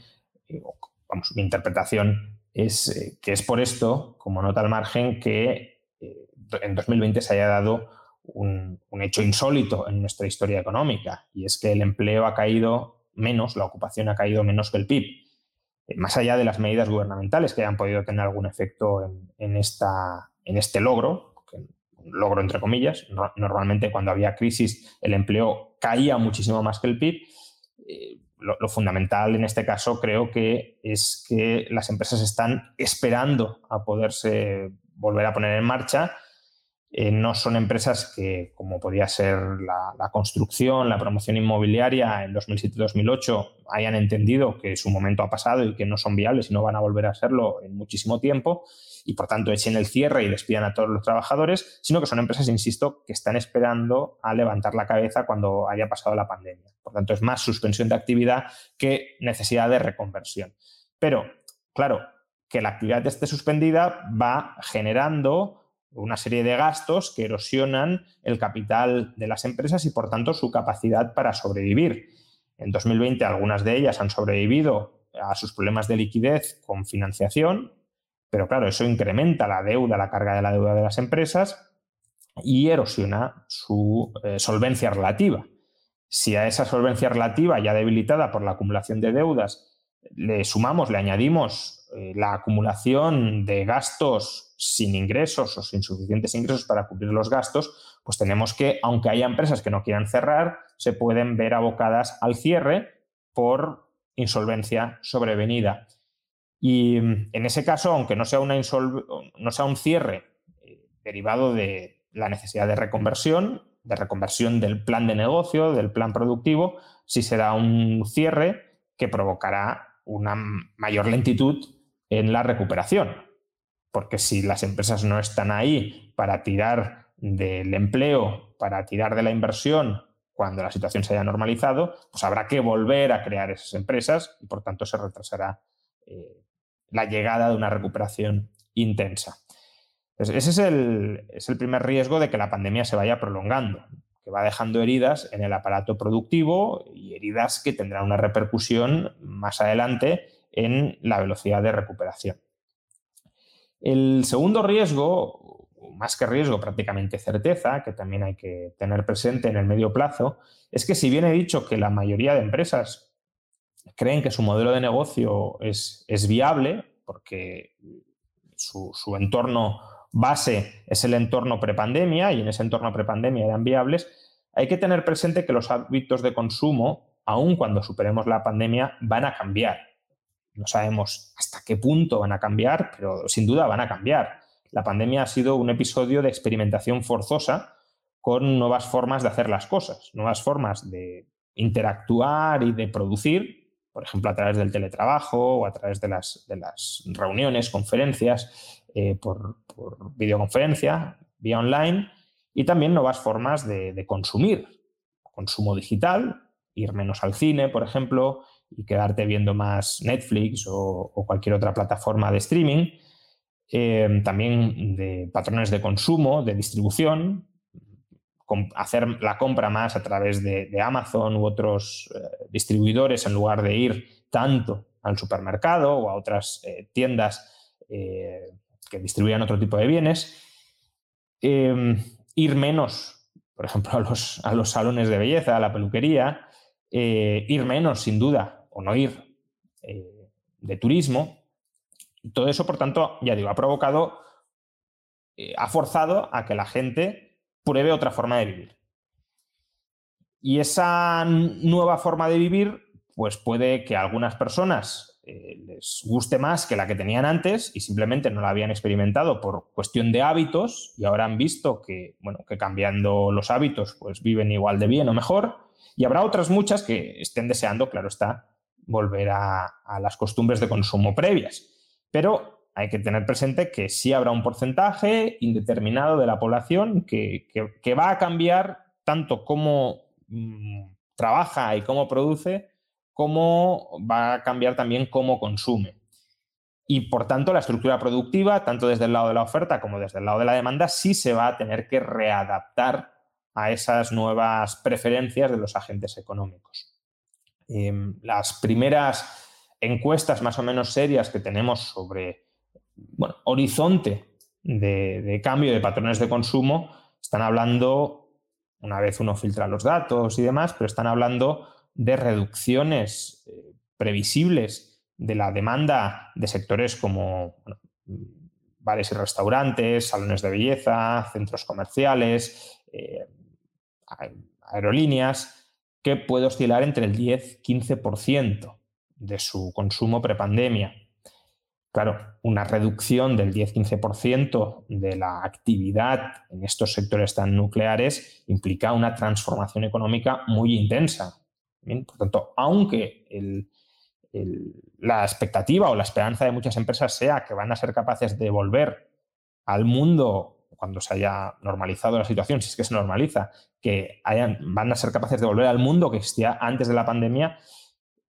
eh, 0.48 0.62
vamos, 1.08 1.32
mi 1.34 1.42
interpretación 1.42 2.38
es 2.54 2.88
eh, 2.88 3.18
que 3.20 3.32
es 3.32 3.42
por 3.42 3.60
esto, 3.60 4.16
como 4.18 4.42
nota 4.42 4.60
al 4.60 4.68
margen, 4.68 5.20
que 5.20 5.80
eh, 6.00 6.28
en 6.62 6.74
2020 6.74 7.20
se 7.20 7.34
haya 7.34 7.46
dado 7.46 7.88
un, 8.24 8.80
un, 8.90 9.02
hecho 9.02 9.22
insólito 9.22 9.88
en 9.88 10.00
nuestra 10.00 10.26
historia 10.26 10.60
económica, 10.60 11.26
y 11.32 11.44
es 11.44 11.58
que 11.58 11.72
el 11.72 11.82
empleo 11.82 12.26
ha 12.26 12.34
caído 12.34 13.04
menos, 13.14 13.56
la 13.56 13.64
ocupación 13.64 14.08
ha 14.08 14.14
caído 14.14 14.44
menos 14.44 14.70
que 14.70 14.78
el 14.78 14.86
PIB, 14.86 15.04
más 15.96 16.16
allá 16.16 16.36
de 16.36 16.44
las 16.44 16.58
medidas 16.58 16.88
gubernamentales 16.88 17.52
que 17.52 17.62
hayan 17.62 17.76
podido 17.76 18.04
tener 18.04 18.20
algún 18.20 18.46
efecto 18.46 19.04
en, 19.04 19.32
en, 19.38 19.56
esta, 19.56 20.30
en 20.44 20.56
este 20.56 20.80
logro, 20.80 21.31
logro 22.10 22.40
entre 22.40 22.60
comillas. 22.60 23.06
normalmente 23.36 23.90
cuando 23.90 24.10
había 24.10 24.34
crisis 24.34 24.98
el 25.00 25.14
empleo 25.14 25.76
caía 25.80 26.18
muchísimo 26.18 26.62
más 26.62 26.80
que 26.80 26.88
el 26.88 26.98
PIB. 26.98 27.22
Eh, 27.86 28.18
lo, 28.38 28.68
fundamental 28.68 29.36
en 29.36 29.44
este 29.44 29.64
caso 29.64 30.00
creo 30.00 30.30
que 30.30 30.80
es 30.82 31.24
que 31.28 31.66
las 31.70 31.90
empresas 31.90 32.20
están 32.20 32.74
esperando 32.76 33.60
a 33.70 33.84
poderse 33.84 34.70
volver 34.96 35.26
a 35.26 35.32
poner 35.32 35.58
en 35.58 35.64
marcha. 35.64 36.16
Eh, 36.94 37.10
no 37.10 37.34
son 37.34 37.56
empresas 37.56 38.12
que, 38.14 38.52
como 38.54 38.78
podía 38.78 39.08
ser 39.08 39.38
la, 39.38 39.94
la 39.98 40.10
construcción, 40.10 40.90
la 40.90 40.98
promoción 40.98 41.38
inmobiliaria 41.38 42.22
en 42.22 42.34
2007-2008, 42.34 43.48
hayan 43.70 43.94
entendido 43.94 44.58
que 44.58 44.76
su 44.76 44.90
momento 44.90 45.22
ha 45.22 45.30
pasado 45.30 45.64
y 45.64 45.74
que 45.74 45.86
no 45.86 45.96
son 45.96 46.16
viables 46.16 46.50
y 46.50 46.54
no 46.54 46.62
van 46.62 46.76
a 46.76 46.80
volver 46.80 47.06
a 47.06 47.14
serlo 47.14 47.62
en 47.62 47.74
muchísimo 47.74 48.20
tiempo 48.20 48.64
y 49.06 49.14
por 49.14 49.26
tanto 49.26 49.52
echen 49.52 49.76
el 49.76 49.86
cierre 49.86 50.24
y 50.24 50.28
despidan 50.28 50.64
a 50.64 50.74
todos 50.74 50.90
los 50.90 51.02
trabajadores, 51.02 51.80
sino 51.82 52.00
que 52.00 52.06
son 52.06 52.18
empresas, 52.18 52.48
insisto, 52.48 53.02
que 53.06 53.14
están 53.14 53.36
esperando 53.36 54.18
a 54.22 54.34
levantar 54.34 54.74
la 54.74 54.86
cabeza 54.86 55.24
cuando 55.24 55.70
haya 55.70 55.88
pasado 55.88 56.14
la 56.14 56.28
pandemia. 56.28 56.72
Por 56.82 56.92
tanto, 56.92 57.14
es 57.14 57.22
más 57.22 57.40
suspensión 57.40 57.88
de 57.88 57.94
actividad 57.94 58.44
que 58.76 59.16
necesidad 59.20 59.70
de 59.70 59.78
reconversión. 59.78 60.54
Pero, 60.98 61.24
claro, 61.74 62.00
que 62.48 62.60
la 62.60 62.70
actividad 62.70 63.06
esté 63.06 63.26
suspendida 63.26 64.10
va 64.20 64.56
generando 64.60 65.61
una 65.94 66.16
serie 66.16 66.42
de 66.42 66.56
gastos 66.56 67.12
que 67.14 67.24
erosionan 67.24 68.06
el 68.22 68.38
capital 68.38 69.14
de 69.16 69.26
las 69.26 69.44
empresas 69.44 69.84
y, 69.84 69.90
por 69.90 70.10
tanto, 70.10 70.34
su 70.34 70.50
capacidad 70.50 71.14
para 71.14 71.32
sobrevivir. 71.32 72.10
En 72.58 72.70
2020 72.70 73.24
algunas 73.24 73.64
de 73.64 73.76
ellas 73.76 74.00
han 74.00 74.10
sobrevivido 74.10 75.02
a 75.20 75.34
sus 75.34 75.52
problemas 75.52 75.88
de 75.88 75.96
liquidez 75.96 76.60
con 76.66 76.86
financiación, 76.86 77.72
pero 78.30 78.48
claro, 78.48 78.68
eso 78.68 78.84
incrementa 78.84 79.46
la 79.46 79.62
deuda, 79.62 79.96
la 79.96 80.10
carga 80.10 80.34
de 80.34 80.42
la 80.42 80.52
deuda 80.52 80.74
de 80.74 80.82
las 80.82 80.98
empresas 80.98 81.70
y 82.42 82.68
erosiona 82.68 83.44
su 83.48 84.12
eh, 84.24 84.38
solvencia 84.38 84.90
relativa. 84.90 85.44
Si 86.08 86.36
a 86.36 86.46
esa 86.46 86.64
solvencia 86.64 87.08
relativa 87.08 87.60
ya 87.60 87.74
debilitada 87.74 88.30
por 88.30 88.42
la 88.42 88.52
acumulación 88.52 89.00
de 89.00 89.12
deudas 89.12 89.71
le 90.10 90.44
sumamos, 90.44 90.90
le 90.90 90.98
añadimos 90.98 91.88
eh, 91.94 92.12
la 92.14 92.34
acumulación 92.34 93.44
de 93.44 93.64
gastos 93.64 94.54
sin 94.56 94.94
ingresos 94.94 95.58
o 95.58 95.62
sin 95.62 95.82
suficientes 95.82 96.34
ingresos 96.34 96.64
para 96.64 96.86
cubrir 96.86 97.10
los 97.10 97.28
gastos, 97.28 98.00
pues 98.04 98.18
tenemos 98.18 98.54
que, 98.54 98.78
aunque 98.82 99.10
haya 99.10 99.26
empresas 99.26 99.62
que 99.62 99.70
no 99.70 99.82
quieran 99.82 100.06
cerrar, 100.06 100.58
se 100.76 100.92
pueden 100.92 101.36
ver 101.36 101.54
abocadas 101.54 102.18
al 102.20 102.34
cierre 102.34 102.88
por 103.32 103.90
insolvencia 104.16 104.98
sobrevenida. 105.02 105.86
Y 106.60 107.00
mm, 107.00 107.30
en 107.32 107.46
ese 107.46 107.64
caso, 107.64 107.92
aunque 107.92 108.16
no 108.16 108.24
sea, 108.24 108.40
una 108.40 108.54
no 108.56 109.50
sea 109.50 109.64
un 109.64 109.76
cierre 109.76 110.24
eh, 110.62 110.86
derivado 111.04 111.54
de 111.54 112.06
la 112.12 112.28
necesidad 112.28 112.66
de 112.66 112.76
reconversión, 112.76 113.62
de 113.84 113.96
reconversión 113.96 114.60
del 114.60 114.84
plan 114.84 115.06
de 115.06 115.14
negocio, 115.14 115.72
del 115.72 115.92
plan 115.92 116.12
productivo, 116.12 116.78
sí 117.04 117.22
será 117.22 117.52
un 117.52 118.04
cierre 118.06 118.80
que 118.96 119.08
provocará 119.08 119.91
una 120.04 120.34
mayor 120.76 121.06
lentitud 121.06 121.64
en 122.10 122.32
la 122.32 122.42
recuperación. 122.42 123.16
Porque 123.90 124.18
si 124.18 124.42
las 124.42 124.62
empresas 124.62 125.04
no 125.04 125.18
están 125.18 125.50
ahí 125.50 126.12
para 126.16 126.42
tirar 126.42 127.08
del 127.16 127.74
empleo, 127.74 128.56
para 128.58 128.84
tirar 128.84 129.14
de 129.14 129.22
la 129.22 129.30
inversión 129.30 130.02
cuando 130.32 130.62
la 130.62 130.72
situación 130.72 131.04
se 131.04 131.14
haya 131.14 131.24
normalizado, 131.24 131.94
pues 132.10 132.24
habrá 132.24 132.48
que 132.48 132.60
volver 132.60 133.12
a 133.12 133.22
crear 133.22 133.50
esas 133.50 133.74
empresas 133.74 134.36
y 134.40 134.46
por 134.46 134.62
tanto 134.62 134.86
se 134.86 134.96
retrasará 134.96 135.60
eh, 136.06 136.42
la 136.90 137.04
llegada 137.04 137.48
de 137.48 137.56
una 137.56 137.70
recuperación 137.70 138.50
intensa. 138.74 139.36
ese 140.16 140.36
es 140.36 140.58
el, 140.58 141.26
es 141.30 141.48
el 141.48 141.58
primer 141.58 141.82
riesgo 141.82 142.18
de 142.18 142.30
que 142.30 142.38
la 142.38 142.50
pandemia 142.50 142.84
se 142.84 142.96
vaya 142.96 143.20
prolongando, 143.20 143.84
que 144.24 144.30
va 144.30 144.42
dejando 144.42 144.82
heridas 144.82 145.28
en 145.32 145.42
el 145.42 145.52
aparato 145.52 145.98
productivo 145.98 146.84
y 146.94 147.14
heridas 147.14 147.60
que 147.62 147.72
tendrán 147.72 148.04
una 148.04 148.16
repercusión 148.16 149.16
más 149.20 149.60
adelante 149.60 150.28
en 150.52 150.98
la 151.02 151.20
velocidad 151.20 151.62
de 151.62 151.72
recuperación. 151.72 152.36
El 153.80 154.24
segundo 154.24 154.62
riesgo, 154.62 155.68
más 155.96 156.16
que 156.16 156.26
riesgo, 156.26 156.60
prácticamente 156.60 157.18
certeza, 157.18 157.82
que 157.82 157.92
también 157.92 158.22
hay 158.22 158.36
que 158.36 158.74
tener 158.78 159.04
presente 159.04 159.48
en 159.48 159.56
el 159.56 159.66
medio 159.66 159.92
plazo, 159.92 160.38
es 160.70 160.86
que 160.86 160.94
si 160.94 161.10
bien 161.10 161.24
he 161.24 161.32
dicho 161.32 161.66
que 161.66 161.76
la 161.76 161.90
mayoría 161.90 162.34
de 162.34 162.42
empresas 162.42 163.12
creen 163.96 164.22
que 164.22 164.30
su 164.30 164.42
modelo 164.42 164.70
de 164.70 164.80
negocio 164.80 165.58
es, 165.60 166.04
es 166.06 166.28
viable, 166.28 166.84
porque 167.04 167.74
su, 168.54 168.92
su 168.94 169.16
entorno 169.16 169.80
base 170.12 170.84
es 170.86 171.04
el 171.04 171.14
entorno 171.14 171.58
prepandemia 171.58 172.32
y 172.32 172.42
en 172.42 172.48
ese 172.48 172.62
entorno 172.62 172.92
prepandemia 172.92 173.46
eran 173.46 173.64
viables, 173.64 174.06
hay 174.52 174.68
que 174.68 174.76
tener 174.76 175.04
presente 175.04 175.46
que 175.46 175.52
los 175.52 175.70
hábitos 175.70 176.22
de 176.22 176.34
consumo, 176.34 177.16
aun 177.24 177.56
cuando 177.56 177.82
superemos 177.82 178.26
la 178.26 178.42
pandemia, 178.42 178.98
van 179.00 179.24
a 179.24 179.34
cambiar. 179.34 179.78
No 180.54 180.66
sabemos 180.66 181.34
hasta 181.38 181.60
qué 181.64 181.78
punto 181.78 182.20
van 182.20 182.32
a 182.32 182.38
cambiar, 182.38 182.90
pero 182.94 183.26
sin 183.28 183.46
duda 183.46 183.66
van 183.66 183.80
a 183.80 183.88
cambiar. 183.88 184.40
La 184.70 184.84
pandemia 184.84 185.22
ha 185.22 185.26
sido 185.26 185.56
un 185.56 185.70
episodio 185.70 186.20
de 186.20 186.28
experimentación 186.28 187.02
forzosa 187.02 187.74
con 188.20 188.58
nuevas 188.58 188.86
formas 188.86 189.22
de 189.22 189.28
hacer 189.28 189.48
las 189.48 189.66
cosas, 189.66 190.10
nuevas 190.12 190.42
formas 190.42 190.90
de 190.90 191.26
interactuar 191.54 192.62
y 192.62 192.72
de 192.72 192.88
producir, 192.88 193.61
por 193.92 194.04
ejemplo, 194.04 194.30
a 194.30 194.34
través 194.34 194.56
del 194.56 194.72
teletrabajo 194.72 195.58
o 195.58 195.66
a 195.66 195.72
través 195.72 196.00
de 196.00 196.08
las, 196.08 196.44
de 196.48 196.56
las 196.56 197.04
reuniones, 197.06 197.70
conferencias, 197.70 198.82
eh, 198.94 199.14
por, 199.14 199.56
videoconferencia, 200.16 201.18
vía 201.38 201.58
online, 201.58 202.10
y 202.54 202.64
también 202.64 202.94
nuevas 202.94 203.18
formas 203.18 203.66
de, 203.66 204.04
consumir. 204.06 204.66
Consumo 205.22 205.74
digital, 205.74 206.42
ir 206.74 206.92
menos 206.92 207.22
al 207.24 207.34
cine, 207.34 207.68
por 207.68 207.82
ejemplo, 207.82 208.44
y 208.70 208.84
quedarte 208.84 209.24
viendo 209.26 209.54
más 209.54 210.00
Netflix 210.02 210.66
o, 210.68 211.12
cualquier 211.26 211.54
otra 211.54 211.72
plataforma 211.72 212.30
de 212.30 212.38
streaming. 212.38 212.86
Eh, 213.70 214.20
también 214.22 214.96
de 214.96 215.30
patrones 215.32 215.70
de 215.70 215.80
consumo, 215.80 216.42
de 216.42 216.54
distribución, 216.54 217.48
hacer 218.74 219.22
la 219.22 219.38
compra 219.38 219.70
más 219.70 219.96
a 219.96 220.02
través 220.02 220.42
de, 220.42 220.80
Amazon 220.80 221.36
u 221.36 221.44
otros 221.44 222.12
eh, 222.14 222.46
distribuidores 222.50 223.26
en 223.26 223.34
lugar 223.34 223.62
de 223.62 223.76
ir 223.76 224.24
tanto 224.30 224.86
al 225.02 225.18
supermercado 225.18 225.96
o 225.98 226.08
a 226.08 226.14
otras 226.14 226.62
tiendas 226.92 227.48
que 228.92 228.98
distribuyan 228.98 229.42
otro 229.42 229.58
tipo 229.58 229.78
de 229.78 229.86
bienes, 229.86 230.38
em, 231.40 231.98
ir 232.34 232.54
menos, 232.54 233.26
por 233.56 233.64
ejemplo, 233.64 233.92
a 233.96 234.00
los, 234.00 234.44
a 234.44 234.54
los, 234.54 234.70
salones 234.70 235.08
de 235.08 235.18
belleza, 235.18 235.56
a 235.56 235.60
la 235.60 235.72
peluquería, 235.72 236.48
eh, 236.90 237.46
ir 237.48 237.64
menos, 237.64 238.00
sin 238.00 238.18
duda, 238.18 238.66
o 238.70 238.82
no 238.82 238.94
ir 238.94 239.36
eh, 239.82 240.30
de 240.60 240.76
turismo. 240.76 241.38
Todo 242.34 242.48
eso, 242.48 242.66
por 242.66 242.76
tanto, 242.76 243.18
ya 243.22 243.34
digo, 243.34 243.48
ha 243.48 243.54
provocado, 243.54 244.20
eh, 245.36 245.54
ha 245.56 245.68
forzado 245.68 246.28
a 246.32 246.44
que 246.44 246.54
la 246.54 246.66
gente 246.66 247.31
pruebe 247.64 247.92
otra 247.92 248.10
forma 248.10 248.38
de 248.38 248.44
vivir. 248.46 248.76
Y 250.40 250.58
esa 250.58 251.24
nueva 251.24 251.98
forma 251.98 252.28
de 252.28 252.38
vivir, 252.38 252.82
pues 253.14 253.36
puede 253.36 253.84
que 253.84 253.96
algunas 253.96 254.34
personas 254.34 255.12
eh, 255.24 255.62
les 255.64 256.02
guste 256.04 256.36
más 256.36 256.66
que 256.66 256.74
la 256.74 256.88
que 256.88 256.96
tenían 256.96 257.24
antes 257.24 257.70
y 257.74 257.80
simplemente 257.80 258.28
no 258.28 258.40
la 258.40 258.48
habían 258.48 258.70
experimentado 258.72 259.40
por 259.40 259.70
cuestión 259.72 260.10
de 260.10 260.20
hábitos 260.20 260.94
y 260.98 261.04
ahora 261.04 261.24
han 261.24 261.38
visto 261.38 261.80
que, 261.80 262.16
bueno, 262.18 262.40
que 262.48 262.58
cambiando 262.58 263.30
los 263.30 263.52
hábitos 263.52 263.96
pues 264.00 264.20
viven 264.20 264.50
igual 264.50 264.80
de 264.80 264.88
bien 264.88 265.08
o 265.08 265.14
mejor. 265.14 265.58
Y 265.96 266.06
habrá 266.06 266.24
otras 266.24 266.50
muchas 266.50 266.82
que 266.82 267.20
estén 267.20 267.46
deseando, 267.46 267.88
claro 267.88 268.08
está, 268.08 268.48
volver 268.86 269.30
a, 269.30 269.72
las 270.00 270.16
costumbres 270.16 270.58
de 270.58 270.68
consumo 270.68 271.14
previas. 271.14 271.68
Pero 272.10 272.61
hay 272.74 272.88
que 272.88 272.98
tener 272.98 273.26
presente 273.26 273.70
que 273.70 273.88
sí 273.88 274.12
habrá 274.12 274.30
un 274.30 274.42
porcentaje 274.42 275.36
indeterminado 275.40 276.16
de 276.16 276.26
la 276.26 276.38
población 276.38 277.02
que, 277.02 277.48
va 277.98 278.10
a 278.10 278.18
cambiar 278.18 278.86
tanto 279.04 279.44
cómo 279.44 280.02
mm, 280.28 280.84
trabaja 281.16 281.76
y 281.76 281.82
cómo 281.82 282.08
produce 282.08 282.72
cómo 283.12 283.98
va 284.10 284.34
a 284.34 284.42
cambiar 284.42 284.76
también 284.76 285.06
cómo 285.06 285.38
consume. 285.38 286.00
Y 286.86 287.08
por 287.08 287.26
tanto, 287.26 287.52
la 287.52 287.60
estructura 287.60 287.98
productiva, 287.98 288.64
tanto 288.64 288.88
desde 288.88 289.04
el 289.04 289.12
lado 289.12 289.28
de 289.28 289.34
la 289.34 289.42
oferta 289.42 289.80
como 289.80 289.98
desde 289.98 290.18
el 290.18 290.24
lado 290.24 290.40
de 290.40 290.44
la 290.44 290.54
demanda, 290.54 290.88
sí 290.88 291.14
se 291.14 291.32
va 291.32 291.48
a 291.48 291.56
tener 291.56 291.88
que 291.88 292.00
readaptar 292.00 293.12
a 293.54 293.70
esas 293.70 294.12
nuevas 294.12 294.76
preferencias 294.76 295.50
de 295.50 295.58
los 295.58 295.76
agentes 295.76 296.18
económicos. 296.18 296.92
Em, 297.68 298.18
las 298.22 298.58
primeras 298.60 299.48
encuestas 299.80 300.42
más 300.42 300.58
o 300.58 300.62
menos 300.62 300.90
serias 300.92 301.30
que 301.30 301.40
tenemos 301.40 301.80
sobre 301.80 302.41
bueno, 302.94 303.36
horizonte 303.44 304.36
de, 304.62 305.40
cambio 305.42 305.72
de 305.72 305.80
patrones 305.80 306.18
de 306.18 306.28
consumo 306.28 306.90
están 307.20 307.42
hablando, 307.42 308.30
una 308.80 309.00
vez 309.00 309.20
uno 309.20 309.34
filtra 309.36 309.68
los 309.68 309.84
datos 309.84 310.38
y 310.38 310.42
demás, 310.42 310.72
pero 310.74 310.86
están 310.86 311.06
hablando 311.06 311.68
de 311.94 312.16
reducciones 312.16 313.44
eh, 313.46 313.74
previsibles 313.96 315.02
de 315.16 315.34
la 315.34 315.52
demanda 315.52 316.32
de 316.34 316.46
sectores 316.46 316.96
como 316.96 317.56
bares 318.80 319.12
y 319.12 319.14
restaurantes, 319.14 320.08
salones 320.08 320.42
de 320.42 320.50
belleza, 320.50 321.30
centros 321.32 321.64
comerciales, 321.64 322.82
eh, 322.92 323.28
aerolíneas, 324.62 325.70
que 326.02 326.16
puede 326.16 326.46
oscilar 326.46 326.82
entre 326.82 327.04
el 327.04 327.16
10-15% 327.16 328.76
de 329.14 329.38
su 329.38 329.72
consumo 329.72 330.20
prepandemia. 330.20 331.01
Claro, 331.92 332.38
una 332.40 332.64
reducción 332.64 333.36
del 333.36 333.52
10-15% 333.52 334.86
de 334.88 335.16
la 335.16 335.44
actividad 335.44 336.32
en 336.48 336.64
estos 336.64 336.94
sectores 336.94 337.34
tan 337.34 337.54
nucleares 337.54 338.42
implica 338.46 338.94
una 338.94 339.14
transformación 339.14 339.84
económica 339.84 340.40
muy 340.46 340.74
intensa, 340.74 341.42
por 342.06 342.16
tanto, 342.16 342.54
aunque 342.56 343.26
la 345.00 345.22
expectativa 345.22 345.90
o 345.90 345.94
la 345.94 346.04
esperanza 346.04 346.46
de 346.46 346.52
muchas 346.52 346.78
empresas 346.78 347.14
sea 347.14 347.44
que 347.44 347.52
van 347.52 347.70
a 347.70 347.76
ser 347.76 347.92
capaces 347.92 348.38
de 348.38 348.48
volver 348.48 349.10
al 349.66 349.84
mundo 349.84 350.66
cuando 350.74 351.00
se 351.02 351.12
haya 351.14 351.56
normalizado 351.60 352.18
la 352.18 352.24
situación, 352.24 352.62
si 352.62 352.70
es 352.70 352.76
que 352.76 352.84
se 352.84 352.94
normaliza, 352.94 353.50
que 353.82 354.22
van 354.62 354.90
a 354.90 354.94
ser 354.96 355.12
capaces 355.12 355.40
de 355.40 355.46
volver 355.46 355.66
al 355.66 355.78
mundo 355.78 356.10
que 356.10 356.16
existía 356.16 356.56
antes 356.58 356.88
de 356.88 356.94
la 356.94 357.04
pandemia, 357.04 357.58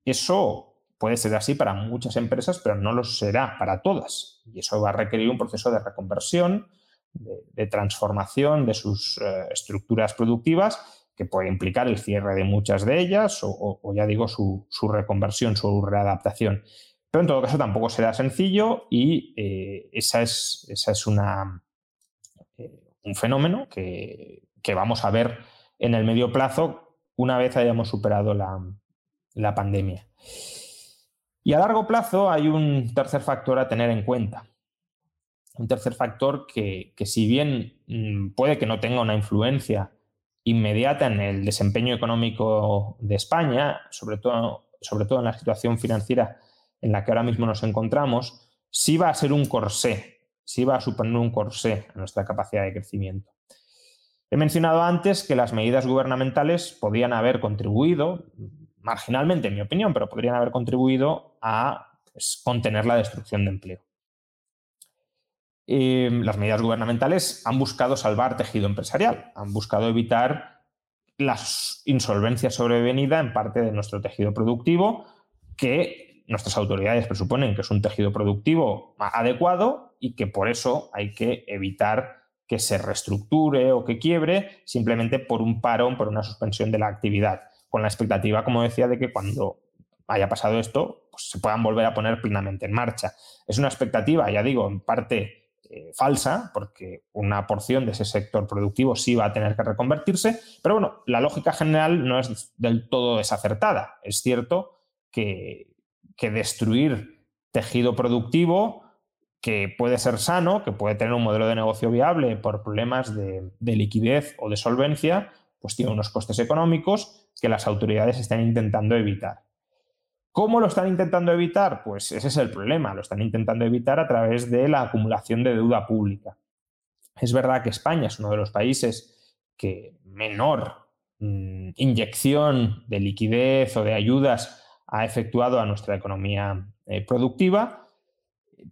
eso 0.03 0.72
puede 1.03 1.17
ser 1.17 1.35
así 1.35 1.53
para 1.53 1.73
muchas 1.73 2.15
empresas, 2.15 2.61
pero 2.63 2.75
no 2.75 2.93
lo 2.93 3.03
será 3.03 3.57
para 3.59 3.81
todas. 3.81 4.41
Y 4.45 4.59
eso 4.59 4.79
va 4.79 4.91
a 4.91 4.93
requerir 4.93 5.29
un 5.29 5.37
proceso 5.37 5.69
de 5.69 5.79
reconversión, 5.79 6.69
de, 7.11 7.67
transformación 7.67 8.65
de 8.65 8.73
sus 8.73 9.17
eh, 9.17 9.47
estructuras 9.51 10.13
productivas 10.13 11.09
que 11.13 11.25
puede 11.25 11.49
implicar 11.49 11.89
el 11.89 11.97
cierre 11.97 12.35
de 12.35 12.45
muchas 12.45 12.85
de 12.85 13.01
ellas 13.01 13.41
o, 13.43 13.93
ya 13.93 14.05
digo, 14.05 14.29
su, 14.29 14.65
reconversión, 14.89 15.57
su 15.57 15.85
readaptación. 15.85 16.63
Pero 17.11 17.23
en 17.23 17.27
todo 17.27 17.41
caso 17.41 17.57
tampoco 17.57 17.89
será 17.89 18.13
sencillo 18.13 18.87
y 18.89 19.33
eh, 19.35 19.89
esa 19.91 20.21
es, 20.21 21.03
una, 21.05 21.65
eh, 22.57 22.79
un 23.03 23.15
fenómeno 23.15 23.67
que, 23.67 24.47
vamos 24.73 25.03
a 25.03 25.11
ver 25.11 25.39
en 25.79 25.95
el 25.95 26.05
medio 26.05 26.31
plazo 26.31 26.95
una 27.17 27.37
vez 27.37 27.57
hayamos 27.57 27.89
superado 27.89 28.33
la 28.33 29.53
pandemia. 29.53 30.07
Y 31.43 31.53
a 31.53 31.59
largo 31.59 31.85
plazo 31.85 32.31
hay 32.31 32.47
un 32.47 32.93
tercer 32.93 33.21
factor 33.21 33.59
a 33.59 33.67
tener 33.67 33.89
en 33.89 34.03
cuenta. 34.03 34.45
Un 35.55 35.67
tercer 35.67 35.93
factor 35.93 36.47
que, 36.47 36.93
si 37.05 37.27
bien 37.27 37.81
mm, 37.87 38.29
puede 38.35 38.57
que 38.57 38.65
no 38.65 38.79
tenga 38.79 39.01
una 39.01 39.15
influencia 39.15 39.91
inmediata 40.45 41.07
en 41.07 41.19
el 41.19 41.45
desempeño 41.45 41.93
económico 41.93 42.97
de 42.99 43.15
España, 43.15 43.81
sobre 43.91 44.17
todo, 44.17 44.69
sobre 44.81 45.05
todo 45.05 45.19
en 45.19 45.25
la 45.25 45.37
situación 45.37 45.77
financiera 45.77 46.39
en 46.81 46.91
la 46.91 47.03
que 47.03 47.11
ahora 47.11 47.23
mismo 47.23 47.45
nos 47.45 47.63
encontramos, 47.63 48.49
sí 48.69 48.97
va 48.97 49.09
a 49.09 49.13
ser 49.13 49.31
un 49.31 49.45
corsé, 49.45 50.21
sí 50.43 50.65
va 50.65 50.77
a 50.77 50.81
suponer 50.81 51.15
un 51.15 51.31
corsé 51.31 51.87
a 51.93 51.97
nuestra 51.97 52.25
capacidad 52.25 52.63
de 52.63 52.73
crecimiento. 52.73 53.31
He 54.29 54.37
mencionado 54.37 54.81
antes 54.81 55.23
que 55.23 55.35
las 55.35 55.53
medidas 55.53 55.85
gubernamentales 55.85 56.75
podían 56.81 57.13
haber 57.13 57.39
contribuido, 57.39 58.25
marginalmente 58.83 59.47
en 59.47 59.55
mi 59.55 59.61
opinión, 59.61 59.93
pero 59.93 60.09
podrían 60.09 60.35
haber 60.35 60.51
contribuido 60.51 61.37
a 61.41 61.99
pues, 62.11 62.41
contener 62.43 62.85
la 62.85 62.97
destrucción 62.97 63.45
de 63.45 63.51
empleo. 63.51 63.79
Em, 65.65 66.21
las 66.23 66.37
medidas 66.37 66.61
gubernamentales 66.61 67.41
han 67.45 67.57
buscado 67.57 67.95
salvar 67.95 68.35
tejido 68.35 68.67
empresarial, 68.67 69.31
han 69.33 69.53
buscado 69.53 69.87
evitar 69.87 70.61
las 71.17 71.81
insolvencias 71.85 72.55
sobrevenida 72.55 73.19
en 73.19 73.33
parte 73.33 73.61
de 73.61 73.71
nuestro 73.71 74.01
tejido 74.01 74.33
productivo, 74.33 75.05
que 75.55 76.23
nuestras 76.27 76.57
autoridades 76.57 77.07
presuponen 77.07 77.55
que 77.55 77.61
es 77.61 77.71
un 77.71 77.81
tejido 77.81 78.11
productivo 78.11 78.95
adecuado 78.97 79.95
y 79.99 80.15
que 80.15 80.27
por 80.27 80.49
eso 80.49 80.89
hay 80.93 81.13
que 81.13 81.45
evitar 81.47 82.23
que 82.47 82.59
se 82.59 82.77
reestructure 82.77 83.71
o 83.71 83.85
que 83.85 83.99
quiebre 83.99 84.61
simplemente 84.65 85.19
por 85.19 85.41
un 85.41 85.61
parón, 85.61 85.97
por 85.97 86.09
una 86.09 86.23
suspensión 86.23 86.71
de 86.71 86.79
la 86.79 86.87
actividad, 86.87 87.43
con 87.73 87.81
la 87.81 87.87
expectativa, 87.87 88.43
como 88.43 88.61
decía, 88.61 88.87
de 88.87 88.99
que 88.99 89.11
cuando 89.11 89.57
haya 90.07 90.29
pasado 90.29 90.59
esto, 90.59 91.07
pues 91.09 91.31
se 91.31 91.39
puedan 91.39 91.63
volver 91.63 91.87
a 91.87 91.95
poner 91.95 92.21
plenamente 92.21 92.67
en 92.67 92.71
marcha. 92.71 93.15
Es 93.47 93.57
una 93.57 93.67
expectativa, 93.67 94.29
ya 94.29 94.43
digo, 94.43 94.67
en 94.67 94.79
parte 94.79 95.49
eh, 95.63 95.91
falsa, 95.95 96.51
porque 96.53 97.05
una 97.13 97.47
porción 97.47 97.87
de 97.87 97.93
ese 97.93 98.05
sector 98.05 98.45
productivo 98.45 98.95
sí 98.95 99.15
va 99.15 99.25
a 99.25 99.33
tener 99.33 99.55
que 99.55 99.63
reconvertirse, 99.63 100.39
pero 100.61 100.75
bueno, 100.75 101.01
la 101.07 101.19
lógica 101.19 101.51
general 101.51 102.07
no 102.07 102.19
es 102.19 102.53
del 102.57 102.89
todo 102.89 103.17
desacertada. 103.17 103.95
Es 104.03 104.21
cierto 104.21 104.77
que, 105.09 105.73
que 106.15 106.29
destruir 106.29 107.25
tejido 107.51 107.95
productivo 107.95 108.83
que 109.41 109.73
puede 109.75 109.97
ser 109.97 110.19
sano, 110.19 110.63
que 110.63 110.73
puede 110.73 110.93
tener 110.93 111.15
un 111.15 111.23
modelo 111.23 111.47
de 111.47 111.55
negocio 111.55 111.89
viable 111.89 112.35
por 112.37 112.61
problemas 112.61 113.15
de, 113.15 113.51
liquidez 113.59 114.35
o 114.37 114.51
de 114.51 114.57
solvencia, 114.57 115.31
pues 115.59 115.75
tiene 115.75 115.91
unos 115.91 116.09
costes 116.09 116.37
económicos 116.37 117.22
que 117.41 117.49
las 117.49 117.67
autoridades 117.67 118.19
están 118.19 118.41
intentando 118.41 118.95
evitar. 118.95 119.41
¿Cómo 120.31 120.59
lo 120.59 120.65
están 120.65 120.87
intentando 120.87 121.31
evitar? 121.31 121.83
Pues 121.83 122.11
ese 122.11 122.27
es 122.27 122.37
el 122.37 122.49
problema. 122.49 122.95
Lo 122.95 123.01
están 123.01 123.21
intentando 123.21 123.65
evitar 123.65 123.99
a 123.99 124.07
través 124.07 124.49
de 124.49 124.67
la 124.67 124.81
acumulación 124.81 125.43
de 125.43 125.53
deuda 125.53 125.85
pública. 125.85 126.37
Es 127.21 127.33
verdad 127.33 127.61
que 127.61 127.69
España 127.69 128.07
es 128.07 128.19
uno 128.19 128.31
de 128.31 128.37
los 128.37 128.49
países 128.49 129.37
que 129.55 129.95
menor 130.03 130.89
mm, 131.19 131.69
inyección 131.75 132.83
de 132.87 132.99
liquidez 132.99 133.77
o 133.77 133.83
de 133.83 133.93
ayudas 133.93 134.63
ha 134.87 135.05
efectuado 135.05 135.59
a 135.59 135.65
nuestra 135.65 135.95
economía 135.95 136.67
eh, 136.87 137.05
productiva, 137.05 137.87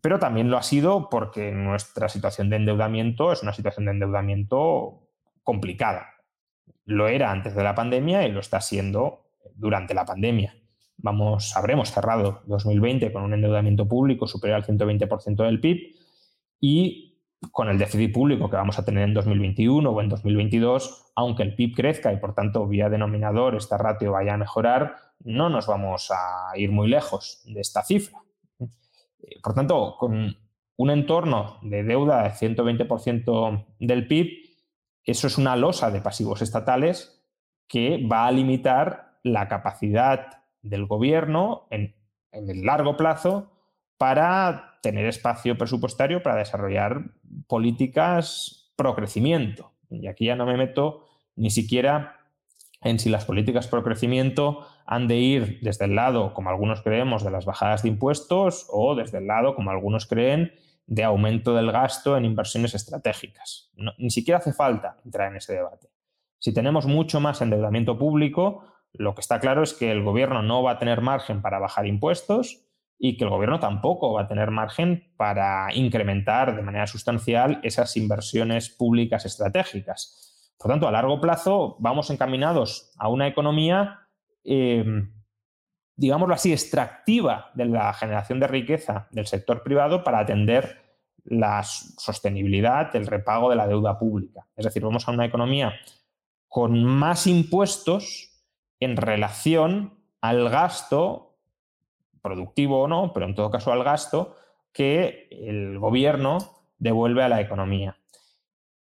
pero 0.01 0.19
también 0.19 0.49
lo 0.49 0.57
ha 0.57 0.63
sido 0.63 1.09
porque 1.09 1.51
nuestra 1.51 2.09
situación 2.09 2.49
de 2.49 2.57
endeudamiento 2.57 3.31
es 3.31 3.43
una 3.43 3.53
situación 3.53 3.85
de 3.85 3.91
endeudamiento 3.91 5.07
complicada. 5.43 6.07
Lo 6.85 7.07
era 7.07 7.31
antes 7.31 7.55
de 7.55 7.63
la 7.63 7.75
pandemia 7.75 8.25
y 8.27 8.31
lo 8.31 8.39
está 8.39 8.61
siendo 8.61 9.25
durante 9.55 9.93
la 9.93 10.05
pandemia. 10.05 10.55
Vamos, 10.97 11.55
habremos 11.55 11.91
cerrado 11.91 12.41
2020 12.45 13.11
con 13.11 13.23
un 13.23 13.33
endeudamiento 13.33 13.87
público 13.87 14.27
superior 14.27 14.57
al 14.57 14.65
120% 14.65 15.43
del 15.43 15.59
PIB 15.59 15.95
y 16.59 17.11
con 17.49 17.69
el 17.69 17.79
déficit 17.79 18.13
público 18.13 18.49
que 18.49 18.55
vamos 18.55 18.77
a 18.77 18.85
tener 18.85 19.03
en 19.03 19.15
2021 19.15 19.89
o 19.89 20.01
en 20.01 20.09
2022, 20.09 21.11
aunque 21.15 21.41
el 21.41 21.55
PIB 21.55 21.75
crezca 21.75 22.13
y 22.13 22.17
por 22.17 22.35
tanto 22.35 22.67
vía 22.67 22.89
denominador 22.89 23.55
esta 23.55 23.77
ratio 23.77 24.11
vaya 24.11 24.35
a 24.35 24.37
mejorar, 24.37 24.95
no 25.23 25.49
nos 25.49 25.65
vamos 25.65 26.11
a 26.11 26.55
ir 26.55 26.71
muy 26.71 26.87
lejos 26.87 27.41
de 27.45 27.61
esta 27.61 27.83
cifra. 27.83 28.19
Por 29.41 29.53
tanto, 29.55 29.95
con 29.97 30.37
un 30.77 30.89
entorno 30.89 31.57
de 31.63 31.83
deuda 31.83 32.23
de 32.23 32.29
120% 32.29 33.65
del 33.79 34.07
PIB, 34.07 34.40
eso 35.05 35.27
es 35.27 35.37
una 35.37 35.55
losa 35.55 35.91
de 35.91 36.01
pasivos 36.01 36.41
estatales 36.41 37.23
que 37.67 38.05
va 38.05 38.27
a 38.27 38.31
limitar 38.31 39.19
la 39.23 39.47
capacidad 39.47 40.43
del 40.61 40.85
gobierno 40.85 41.67
en, 41.69 41.95
el 42.31 42.63
largo 42.65 42.95
plazo 42.95 43.51
para 43.97 44.79
tener 44.81 45.05
espacio 45.05 45.57
presupuestario 45.57 46.23
para 46.23 46.37
desarrollar 46.37 47.11
políticas 47.47 48.71
pro 48.75 48.95
crecimiento. 48.95 49.73
Y 49.89 50.07
aquí 50.07 50.25
ya 50.25 50.35
no 50.35 50.45
me 50.45 50.55
meto 50.55 51.05
ni 51.35 51.49
siquiera 51.49 52.21
en 52.81 52.99
si 52.99 53.09
las 53.09 53.25
políticas 53.25 53.67
pro 53.67 53.83
crecimiento 53.83 54.65
han 54.85 55.07
de 55.07 55.17
ir 55.17 55.59
desde 55.61 55.85
el 55.85 55.95
lado, 55.95 56.33
como 56.33 56.49
algunos 56.49 56.81
creemos, 56.81 57.23
de 57.23 57.31
las 57.31 57.45
bajadas 57.45 57.83
de 57.83 57.89
impuestos 57.89 58.67
o 58.69 58.95
desde 58.95 59.19
el 59.19 59.27
lado, 59.27 59.55
como 59.55 59.71
algunos 59.71 60.07
creen, 60.07 60.53
de 60.87 61.03
aumento 61.03 61.53
del 61.53 61.71
gasto 61.71 62.17
en 62.17 62.25
inversiones 62.25 62.73
estratégicas. 62.75 63.71
ni 63.97 64.09
siquiera 64.09 64.39
hace 64.39 64.53
falta 64.53 64.97
entrar 65.05 65.29
en 65.29 65.37
ese 65.37 65.53
debate. 65.53 65.89
Si 66.39 66.53
tenemos 66.53 66.85
mucho 66.85 67.19
más 67.19 67.41
endeudamiento 67.41 67.97
público, 67.97 68.65
lo 68.93 69.15
que 69.15 69.21
está 69.21 69.39
claro 69.39 69.63
es 69.63 69.73
que 69.73 69.91
el 69.91 70.03
gobierno 70.03 70.41
no 70.41 70.63
va 70.63 70.71
a 70.71 70.79
tener 70.79 71.01
margen 71.01 71.41
para 71.41 71.59
bajar 71.59 71.85
impuestos 71.85 72.65
y 72.97 73.17
que 73.17 73.23
el 73.23 73.29
gobierno 73.29 73.59
tampoco 73.59 74.13
va 74.13 74.21
a 74.21 74.27
tener 74.27 74.51
margen 74.51 75.11
para 75.17 75.67
incrementar 75.73 76.55
de 76.55 76.61
manera 76.61 76.87
sustancial 76.87 77.59
esas 77.63 77.95
inversiones 77.97 78.69
públicas 78.69 79.25
estratégicas. 79.25 80.53
Por 80.57 80.69
tanto, 80.69 80.87
a 80.87 80.91
largo 80.91 81.19
plazo 81.19 81.77
vamos 81.79 82.09
encaminados 82.11 82.93
a 82.99 83.07
una 83.07 83.27
economía 83.27 84.07
eh, 84.43 84.85
digámoslo 86.01 86.33
así, 86.33 86.51
extractiva 86.51 87.51
de 87.53 87.65
la 87.65 87.93
generación 87.93 88.39
de 88.39 88.47
riqueza 88.47 89.07
del 89.11 89.27
sector 89.27 89.61
privado 89.61 90.03
para 90.03 90.17
atender 90.17 90.81
la 91.25 91.61
sostenibilidad, 91.61 92.95
el 92.95 93.05
repago 93.05 93.51
de 93.51 93.55
la 93.55 93.67
deuda 93.67 93.99
pública. 93.99 94.47
Es 94.55 94.65
decir, 94.65 94.81
vamos 94.81 95.07
a 95.07 95.11
una 95.11 95.25
economía 95.25 95.73
con 96.47 96.83
más 96.83 97.27
impuestos 97.27 98.31
en 98.79 98.97
relación 98.97 99.93
al 100.21 100.49
gasto, 100.49 101.37
productivo 102.23 102.81
o 102.81 102.87
no, 102.87 103.13
pero 103.13 103.27
en 103.27 103.35
todo 103.35 103.51
caso 103.51 103.71
al 103.71 103.83
gasto 103.83 104.35
que 104.73 105.27
el 105.29 105.77
gobierno 105.77 106.39
devuelve 106.79 107.21
a 107.21 107.29
la 107.29 107.41
economía. 107.41 107.99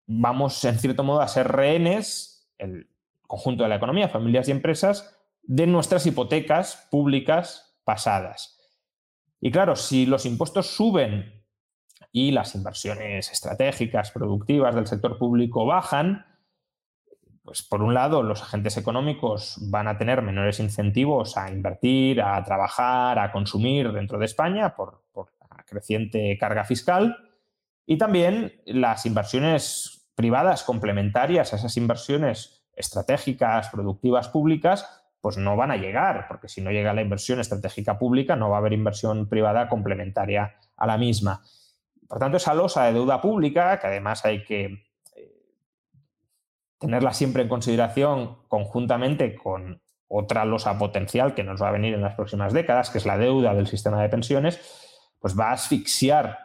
Vamos, 0.06 0.64
en 0.64 0.78
cierto 0.78 1.04
modo, 1.04 1.20
a 1.20 1.28
ser 1.28 1.46
rehenes, 1.48 2.50
el 2.56 2.88
conjunto 3.26 3.64
de 3.64 3.68
la 3.68 3.76
economía, 3.76 4.08
familias 4.08 4.48
y 4.48 4.52
empresas, 4.52 5.21
de 5.42 5.66
nuestras 5.66 6.06
hipotecas 6.06 6.88
públicas 6.90 7.78
pasadas. 7.84 8.58
Y 9.40 9.50
claro, 9.50 9.74
si 9.76 10.06
los 10.06 10.24
impuestos 10.24 10.68
suben 10.68 11.44
y 12.12 12.30
las 12.30 12.54
inversiones 12.54 13.30
estratégicas, 13.32 14.12
productivas 14.12 14.74
del 14.74 14.86
sector 14.86 15.18
público 15.18 15.66
bajan, 15.66 16.26
pues 17.42 17.62
por 17.62 17.82
un 17.82 17.92
lado 17.92 18.22
los 18.22 18.40
agentes 18.42 18.76
económicos 18.76 19.56
van 19.70 19.88
a 19.88 19.98
tener 19.98 20.22
menores 20.22 20.60
incentivos 20.60 21.36
a 21.36 21.50
invertir, 21.50 22.22
a 22.22 22.42
trabajar, 22.44 23.18
a 23.18 23.32
consumir 23.32 23.92
dentro 23.92 24.18
de 24.18 24.26
España 24.26 24.76
por, 24.76 25.02
por 25.12 25.32
la 25.40 25.64
creciente 25.64 26.38
carga 26.38 26.64
fiscal 26.64 27.16
y 27.84 27.98
también 27.98 28.62
las 28.64 29.06
inversiones 29.06 30.08
privadas 30.14 30.62
complementarias 30.62 31.52
a 31.52 31.56
esas 31.56 31.76
inversiones 31.76 32.64
estratégicas, 32.74 33.70
productivas 33.70 34.28
públicas, 34.28 35.01
pues 35.22 35.38
no 35.38 35.56
van 35.56 35.70
a 35.70 35.76
llegar, 35.76 36.26
porque 36.26 36.48
si 36.48 36.60
no 36.60 36.72
llega 36.72 36.92
la 36.92 37.00
inversión 37.00 37.38
estratégica 37.38 37.96
pública, 37.96 38.34
no 38.34 38.50
va 38.50 38.56
a 38.56 38.58
haber 38.58 38.72
inversión 38.72 39.28
privada 39.28 39.68
complementaria 39.68 40.56
a 40.76 40.86
la 40.86 40.98
misma. 40.98 41.42
Por 42.08 42.18
tanto, 42.18 42.36
esa 42.36 42.54
losa 42.54 42.84
de 42.84 42.94
deuda 42.94 43.20
pública, 43.20 43.78
que 43.78 43.86
además 43.86 44.24
hay 44.24 44.42
que 44.44 44.84
eh, 45.16 45.32
tenerla 46.78 47.12
siempre 47.12 47.44
en 47.44 47.48
consideración 47.48 48.42
conjuntamente 48.48 49.36
con 49.36 49.80
otra 50.08 50.44
losa 50.44 50.76
potencial 50.76 51.34
que 51.34 51.44
nos 51.44 51.62
va 51.62 51.68
a 51.68 51.72
venir 51.72 51.94
en 51.94 52.02
las 52.02 52.16
próximas 52.16 52.52
décadas, 52.52 52.90
que 52.90 52.98
es 52.98 53.06
la 53.06 53.16
deuda 53.16 53.54
del 53.54 53.68
sistema 53.68 54.02
de 54.02 54.08
pensiones, 54.08 54.60
pues 55.20 55.38
va 55.38 55.50
a 55.50 55.52
asfixiar 55.52 56.36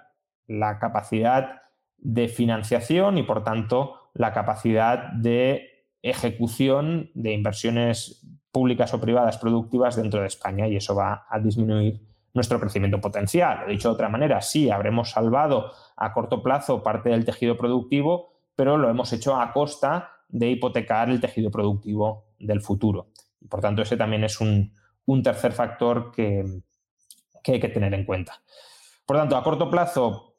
la 0.45 0.77
capacidad 0.77 1.63
de 1.97 2.27
financiación 2.27 3.17
y, 3.17 3.23
por 3.23 3.43
tanto, 3.43 4.11
la 4.13 4.33
capacidad 4.33 5.11
de 5.13 5.89
ejecución 6.03 7.09
de 7.15 7.33
inversiones 7.33 8.23
públicas 8.57 8.91
o 8.91 8.99
privadas 8.99 9.37
productivas 9.37 9.95
dentro 9.95 10.21
de 10.21 10.25
España 10.25 10.67
y 10.67 10.77
eso 10.77 10.95
va 10.95 11.27
a 11.29 11.37
disminuir 11.37 12.01
nuestro 12.33 12.59
crecimiento 12.59 12.99
potencial. 12.99 13.59
Lo 13.61 13.71
dicho 13.71 13.89
de 13.89 13.93
otra 13.93 14.09
manera, 14.09 14.41
sí, 14.41 14.71
habremos 14.71 15.11
salvado 15.11 15.71
a 15.95 16.11
corto 16.11 16.41
plazo 16.41 16.81
parte 16.81 17.09
del 17.09 17.23
tejido 17.23 17.55
productivo, 17.55 18.33
pero 18.55 18.75
lo 18.75 18.89
hemos 18.89 19.13
hecho 19.13 19.39
a 19.39 19.53
costa 19.53 20.09
de 20.27 20.49
hipotecar 20.49 21.11
el 21.11 21.21
tejido 21.21 21.51
productivo 21.51 22.33
del 22.39 22.61
futuro. 22.61 23.09
Por 23.47 23.61
tanto, 23.61 23.83
ese 23.83 23.95
también 23.95 24.23
es 24.23 24.41
un, 24.41 24.73
tercer 25.23 25.51
factor 25.51 26.11
que, 26.11 26.43
que 27.43 27.51
hay 27.53 27.59
que 27.59 27.69
tener 27.69 27.93
en 27.93 28.05
cuenta. 28.05 28.41
Por 29.07 29.15
tanto, 29.15 29.37
a 29.37 29.43
corto 29.43 29.71
plazo, 29.71 30.35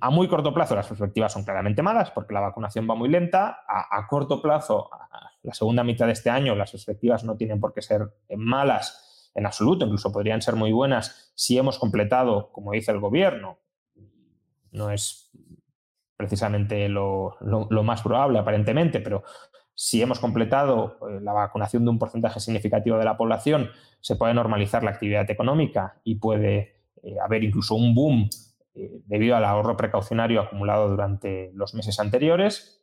a 0.00 0.10
muy 0.10 0.28
corto 0.28 0.52
plazo, 0.52 0.76
las 0.76 0.86
perspectivas 0.86 1.32
son 1.32 1.42
claramente 1.42 1.82
malas 1.82 2.10
porque 2.10 2.34
la 2.34 2.40
vacunación 2.40 2.86
va 2.88 2.94
muy 2.94 3.08
lenta. 3.08 3.64
A, 3.66 4.06
corto 4.08 4.42
plazo, 4.42 4.90
la 5.42 5.54
segunda 5.54 5.82
mitad 5.82 6.04
de 6.04 6.12
este 6.12 6.28
año, 6.28 6.54
las 6.54 6.70
perspectivas 6.70 7.24
no 7.24 7.38
tienen 7.38 7.60
por 7.60 7.72
qué 7.72 7.80
ser 7.80 8.12
malas 8.36 9.30
en 9.34 9.46
absoluto, 9.46 9.86
incluso 9.86 10.12
podrían 10.12 10.42
ser 10.42 10.54
muy 10.54 10.70
buenas 10.70 11.32
si 11.34 11.56
hemos 11.56 11.78
completado, 11.78 12.52
como 12.52 12.72
dice 12.72 12.92
el 12.92 13.00
gobierno, 13.00 13.58
no 14.72 14.90
es 14.90 15.30
precisamente 16.18 16.90
lo, 16.90 17.38
más 17.82 18.02
probable 18.02 18.38
aparentemente, 18.38 19.00
pero 19.00 19.24
si 19.74 20.02
hemos 20.02 20.20
completado 20.20 20.98
eh, 21.08 21.20
la 21.22 21.32
vacunación 21.32 21.84
de 21.84 21.90
un 21.90 21.98
porcentaje 21.98 22.38
significativo 22.38 22.98
de 22.98 23.06
la 23.06 23.16
población, 23.16 23.70
se 24.00 24.16
puede 24.16 24.34
normalizar 24.34 24.82
la 24.84 24.90
actividad 24.90 25.30
económica 25.30 26.02
y 26.04 26.16
puede 26.16 26.79
eh, 27.02 27.16
haber 27.22 27.44
incluso 27.44 27.74
un 27.74 27.94
boom 27.94 28.28
eh, 28.74 29.00
debido 29.06 29.36
al 29.36 29.44
ahorro 29.44 29.76
precaucionario 29.76 30.40
acumulado 30.40 30.88
durante 30.88 31.50
los 31.54 31.74
meses 31.74 31.98
anteriores. 32.00 32.82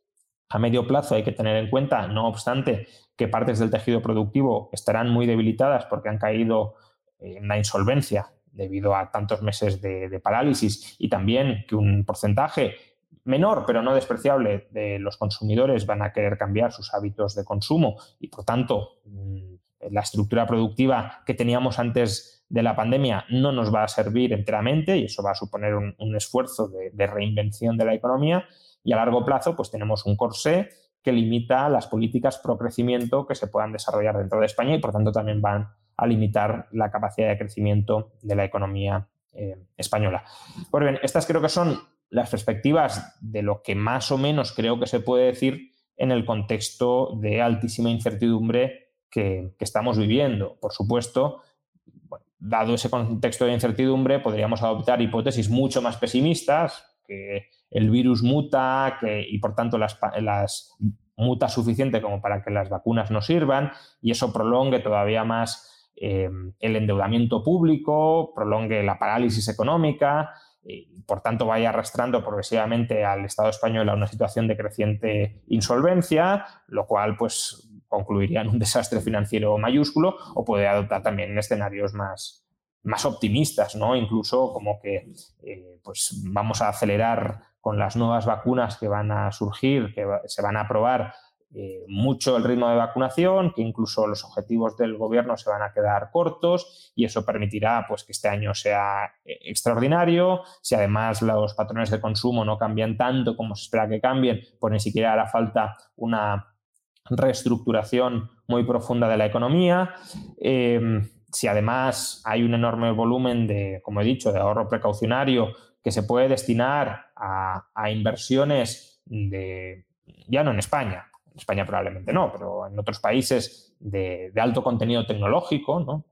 A 0.50 0.60
medio 0.60 0.88
plazo 0.88 1.16
hay 1.16 1.24
que 1.24 1.32
tener 1.32 1.58
en 1.58 1.70
cuenta, 1.70 2.08
no 2.08 2.28
obstante, 2.28 2.88
que 3.16 3.28
partes 3.28 3.60
del 3.60 3.72
tejido 3.72 4.02
productivo 4.02 4.70
estarán 4.72 5.10
muy 5.10 5.26
debilitadas 5.26 5.86
porque 5.86 6.10
han 6.10 6.18
caído 6.18 6.76
en 7.20 7.48
la 7.48 7.58
insolvencia 7.58 8.28
debido 8.58 8.96
a 8.96 9.12
tantos 9.12 9.42
meses 9.42 9.82
de, 9.82 10.20
parálisis 10.20 10.96
y 11.00 11.10
también 11.10 11.64
que 11.68 11.76
un 11.76 12.04
porcentaje 12.06 12.76
menor, 13.24 13.66
pero 13.66 13.82
no 13.82 13.94
despreciable, 13.94 14.68
de 14.72 15.00
los 15.00 15.18
consumidores 15.18 15.86
van 15.86 16.02
a 16.02 16.12
querer 16.12 16.38
cambiar 16.38 16.72
sus 16.72 16.94
hábitos 16.94 17.36
de 17.36 17.46
consumo 17.46 17.98
y, 18.20 18.28
por 18.28 18.44
tanto, 18.44 19.00
mm, 19.06 19.56
la 19.92 20.02
estructura 20.02 20.48
productiva 20.48 21.24
que 21.26 21.34
teníamos 21.34 21.78
antes 21.78 22.37
de 22.50 22.64
la 22.64 22.76
pandemia 22.76 23.26
no 23.30 23.52
nos 23.52 23.74
va 23.74 23.84
a 23.84 23.88
servir 23.88 24.34
enteramente 24.34 24.98
y 24.98 25.06
eso 25.06 25.22
va 25.22 25.32
a 25.32 25.36
suponer 25.36 25.76
un, 25.76 26.16
esfuerzo 26.16 26.70
de, 26.70 27.08
reinvención 27.08 27.78
de 27.78 27.86
la 27.86 27.94
economía 27.94 28.46
y 28.84 28.94
a 28.94 28.96
largo 28.96 29.26
plazo 29.26 29.56
pues 29.56 29.70
tenemos 29.70 30.06
un 30.06 30.16
corsé 30.16 30.70
que 31.04 31.12
limita 31.12 31.70
las 31.70 31.88
políticas 31.88 32.38
pro 32.38 32.58
crecimiento 32.58 33.26
que 33.26 33.36
se 33.36 33.48
puedan 33.48 33.74
desarrollar 33.74 34.18
dentro 34.18 34.40
de 34.40 34.46
España 34.46 34.76
y 34.76 34.80
por 34.80 34.92
tanto 34.92 35.12
también 35.12 35.42
van 35.42 35.70
a 35.98 36.08
limitar 36.08 36.68
la 36.72 36.90
capacidad 36.90 37.28
de 37.28 37.38
crecimiento 37.38 38.14
de 38.22 38.36
la 38.36 38.46
economía 38.46 39.08
eh, 39.34 39.58
española. 39.76 40.24
Pues 40.72 40.84
bien, 40.84 41.00
estas 41.02 41.26
creo 41.26 41.42
que 41.42 41.50
son 41.50 41.80
las 42.10 42.30
perspectivas 42.30 43.18
de 43.20 43.42
lo 43.42 43.62
que 43.62 43.76
más 43.76 44.12
o 44.12 44.18
menos 44.18 44.54
creo 44.54 44.80
que 44.80 44.88
se 44.88 45.02
puede 45.02 45.26
decir 45.26 45.72
en 45.98 46.12
el 46.12 46.26
contexto 46.26 47.18
de 47.20 47.42
altísima 47.42 47.90
incertidumbre 47.90 48.94
que 49.10 49.56
estamos 49.60 49.98
viviendo. 49.98 50.60
Por 50.60 50.74
supuesto, 50.74 51.42
dado 52.40 52.76
ese 52.76 52.90
contexto 52.90 53.46
de 53.46 53.54
incertidumbre, 53.54 54.20
podríamos 54.20 54.62
adoptar 54.62 55.02
hipótesis 55.02 55.50
mucho 55.50 55.82
más 55.82 55.98
pesimistas, 55.98 56.98
que 57.06 57.50
el 57.72 57.90
virus 57.90 58.22
muta 58.22 58.98
que, 59.00 59.26
y 59.28 59.40
por 59.40 59.56
tanto 59.56 59.78
las, 59.78 59.98
muta 61.16 61.50
suficiente 61.50 62.02
como 62.02 62.22
para 62.22 62.44
que 62.44 62.52
las 62.52 62.70
vacunas 62.70 63.10
no 63.10 63.22
sirvan 63.22 63.72
y 64.02 64.12
eso 64.12 64.32
prolongue 64.32 64.80
todavía 64.80 65.24
más 65.24 65.92
eh, 65.96 66.30
el 66.60 66.76
endeudamiento 66.76 67.44
público, 67.44 68.34
prolongue 68.36 68.84
la 68.84 69.00
parálisis 69.00 69.48
económica 69.48 70.32
y 70.64 71.02
por 71.04 71.22
tanto 71.22 71.46
vaya 71.46 71.70
arrastrando 71.70 72.24
progresivamente 72.24 73.04
al 73.06 73.26
Estado 73.26 73.50
español 73.50 73.90
a 73.90 73.96
una 73.96 74.06
situación 74.06 74.48
de 74.48 74.58
creciente 74.58 75.42
insolvencia, 75.48 76.46
lo 76.68 76.86
cual 76.86 77.16
pues 77.16 77.68
concluiría 77.88 78.42
en 78.42 78.50
un 78.50 78.60
desastre 78.60 79.02
financiero 79.02 79.58
mayúsculo 79.58 80.18
o 80.36 80.46
puede 80.46 80.68
adoptar 80.68 81.04
también 81.04 81.38
escenarios 81.38 81.94
más, 81.94 82.46
más 82.84 83.06
optimistas, 83.06 83.76
¿no? 83.76 83.96
Incluso 83.96 84.54
como 84.54 84.80
que 84.80 85.12
eh, 85.44 85.80
pues 85.84 86.22
vamos 86.26 86.62
a 86.62 86.70
acelerar 86.70 87.42
con 87.60 87.78
las 87.78 87.96
nuevas 87.96 88.26
vacunas 88.26 88.78
que 88.78 88.88
van 88.88 89.12
a 89.12 89.32
surgir, 89.32 89.94
que 89.94 90.06
se 90.26 90.42
van 90.42 90.58
a 90.58 90.62
aprobar 90.62 91.14
eh, 91.54 91.86
mucho 91.88 92.36
el 92.36 92.44
ritmo 92.44 92.70
de 92.70 92.76
vacunación, 92.76 93.54
que 93.54 93.62
incluso 93.62 94.06
los 94.06 94.24
objetivos 94.26 94.76
del 94.76 94.98
gobierno 94.98 95.38
se 95.38 95.50
van 95.50 95.62
a 95.62 95.72
quedar 95.72 96.12
cortos 96.12 96.92
y 96.94 97.06
eso 97.06 97.26
permitirá 97.26 97.86
pues, 97.88 98.04
que 98.04 98.12
este 98.12 98.28
año 98.28 98.54
sea 98.54 99.06
eh, 99.24 99.40
extraordinario. 99.44 100.44
Si 100.62 100.76
además 100.76 101.22
los 101.22 101.54
patrones 101.54 101.90
de 101.90 102.02
consumo 102.02 102.44
no 102.44 102.58
cambian 102.58 102.98
tanto 102.98 103.38
como 103.38 103.56
se 103.56 103.64
espera 103.64 103.88
que 103.88 104.02
cambien, 104.02 104.42
pues 104.60 104.74
ni 104.74 104.80
siquiera 104.80 105.14
hará 105.14 105.28
falta 105.28 105.78
una 105.96 106.57
reestructuración 107.10 108.32
muy 108.48 108.64
profunda 108.64 109.08
de 109.08 109.18
la 109.18 109.26
economía. 109.26 109.96
Eh, 110.40 111.02
si 111.32 111.48
además 111.48 112.22
hay 112.26 112.44
un 112.44 112.54
enorme 112.54 112.92
volumen 112.92 113.48
de, 113.48 113.82
como 113.84 114.02
he 114.02 114.06
dicho, 114.06 114.32
de 114.32 114.40
ahorro 114.40 114.68
precaucionario 114.68 115.54
que 115.84 115.92
se 115.92 116.04
puede 116.04 116.28
destinar 116.28 117.12
a, 117.16 117.92
inversiones 117.92 119.02
de, 119.06 119.86
ya 120.28 120.44
no 120.44 120.52
en 120.52 120.60
España, 120.60 121.08
en 121.32 121.38
España 121.38 121.66
probablemente 121.66 122.12
no, 122.12 122.32
pero 122.32 122.68
en 122.68 122.78
otros 122.80 123.00
países 123.00 123.76
de, 123.80 124.32
alto 124.36 124.64
contenido 124.64 125.06
tecnológico, 125.06 126.06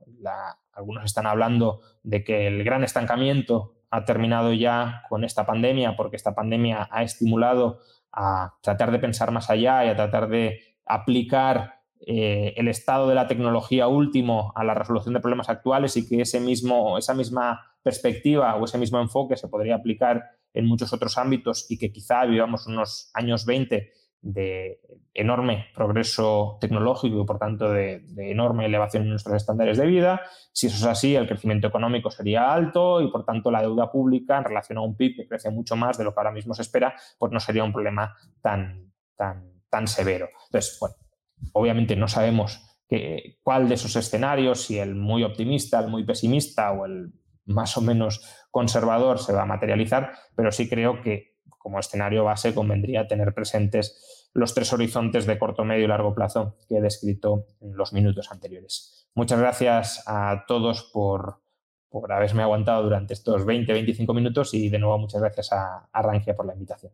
algunos 0.74 1.06
están 1.06 1.26
hablando 1.26 1.82
de 2.04 2.24
que 2.24 2.48
el 2.48 2.64
gran 2.64 2.84
estancamiento 2.84 3.74
ha 3.90 4.06
terminado 4.06 4.54
ya 4.54 5.04
con 5.10 5.24
esta 5.24 5.46
pandemia 5.46 5.96
porque 5.96 6.18
esta 6.18 6.36
pandemia 6.36 6.88
ha 6.92 7.04
estimulado 7.04 7.80
a 8.12 8.54
tratar 8.62 8.92
de 8.92 9.00
pensar 9.00 9.32
más 9.32 9.50
allá 9.50 9.86
y 9.86 9.90
a 9.90 9.96
tratar 9.96 10.28
de 10.28 10.75
aplicar 10.86 11.76
eh, 12.08 12.54
el 12.58 12.68
estado 12.68 13.08
de 13.08 13.16
la 13.16 13.28
tecnología 13.28 13.88
último 13.88 14.54
a 14.56 14.64
la 14.64 14.76
resolución 14.76 15.14
de 15.14 15.22
problemas 15.22 15.50
actuales 15.50 15.98
y 15.98 16.08
que 16.08 16.22
ese 16.22 16.40
mismo, 16.40 16.98
esa 16.98 17.14
misma 17.14 17.62
perspectiva 17.82 18.56
o 18.56 18.66
ese 18.66 18.78
mismo 18.78 19.00
enfoque 19.00 19.38
se 19.38 19.48
podría 19.48 19.76
aplicar 19.76 20.24
en 20.54 20.68
muchos 20.68 20.94
otros 20.94 21.18
ámbitos 21.18 21.66
y 21.70 21.78
que 21.78 21.92
quizá 21.92 22.26
vivamos 22.26 22.68
unos 22.68 23.10
años 23.14 23.46
20 23.46 23.92
de 24.22 24.80
enorme 25.14 25.68
progreso 25.74 26.58
tecnológico 26.60 27.22
y 27.22 27.26
por 27.26 27.38
tanto 27.38 27.72
de, 27.72 28.00
de, 28.08 28.32
enorme 28.32 28.66
elevación 28.66 29.04
en 29.04 29.10
nuestros 29.10 29.36
estándares 29.38 29.78
de 29.78 29.86
vida. 29.86 30.22
Si 30.52 30.68
eso 30.68 30.78
es 30.78 30.86
así, 30.86 31.16
el 31.16 31.28
crecimiento 31.28 31.68
económico 31.68 32.12
sería 32.12 32.54
alto 32.54 33.02
y 33.02 33.10
por 33.10 33.24
tanto 33.24 33.52
la 33.52 33.62
deuda 33.62 33.92
pública 33.92 34.38
en 34.38 34.44
relación 34.44 34.80
a 34.80 34.82
un 34.82 34.98
PIB 34.98 35.16
que 35.16 35.28
crece 35.28 35.50
mucho 35.50 35.76
más 35.76 35.98
de 35.98 36.04
lo 36.04 36.14
que 36.14 36.20
ahora 36.20 36.32
mismo 36.32 36.54
se 36.54 36.64
espera, 36.64 36.96
pues 37.18 37.32
no 37.32 37.40
sería 37.40 37.64
un 37.64 37.74
problema 37.74 38.16
tan, 38.42 38.92
tan 39.16 39.55
tan 39.76 39.88
severo. 39.88 40.30
Entonces, 40.46 40.78
bueno, 40.80 40.96
obviamente 41.52 41.98
no 41.98 42.08
sabemos 42.08 42.62
cuál 43.44 43.68
de 43.68 43.76
esos 43.76 43.94
escenarios, 43.98 44.62
si 44.62 44.80
el 44.80 44.96
muy 44.96 45.24
optimista, 45.24 45.82
el 45.82 45.90
muy 45.90 46.06
pesimista 46.06 46.72
o 46.72 46.86
el 46.86 47.12
más 47.46 47.76
o 47.76 47.82
menos 47.82 48.22
conservador 48.52 49.20
se 49.20 49.34
va 49.34 49.42
a 49.42 49.46
materializar, 49.46 50.14
pero 50.34 50.54
sí 50.54 50.70
creo 50.70 51.02
que 51.02 51.36
como 51.58 51.78
escenario 51.78 52.24
base 52.24 52.56
convendría 52.56 53.06
tener 53.06 53.34
presentes 53.34 54.30
los 54.34 54.54
tres 54.54 54.72
horizontes 54.72 55.26
de 55.26 55.38
corto, 55.38 55.66
medio 55.66 55.84
y 55.84 55.88
largo 55.88 56.16
plazo 56.16 56.56
que 56.70 56.78
he 56.78 56.82
descrito 56.82 57.48
en 57.60 57.76
los 57.76 57.92
minutos 57.92 58.32
anteriores. 58.32 59.10
Muchas 59.14 59.40
gracias 59.40 60.04
a 60.08 60.46
todos 60.48 60.90
por, 60.94 61.42
por 61.90 62.14
haberme 62.14 62.44
aguantado 62.44 62.84
durante 62.84 63.14
estos 63.14 63.46
20-25 63.46 64.16
minutos 64.16 64.54
y 64.54 64.70
de 64.70 64.80
nuevo 64.80 64.98
muchas 65.00 65.20
gracias 65.20 65.52
a, 65.52 65.90
a 65.92 66.02
Rangia 66.02 66.34
por 66.34 66.46
la 66.46 66.54
invitación. 66.54 66.94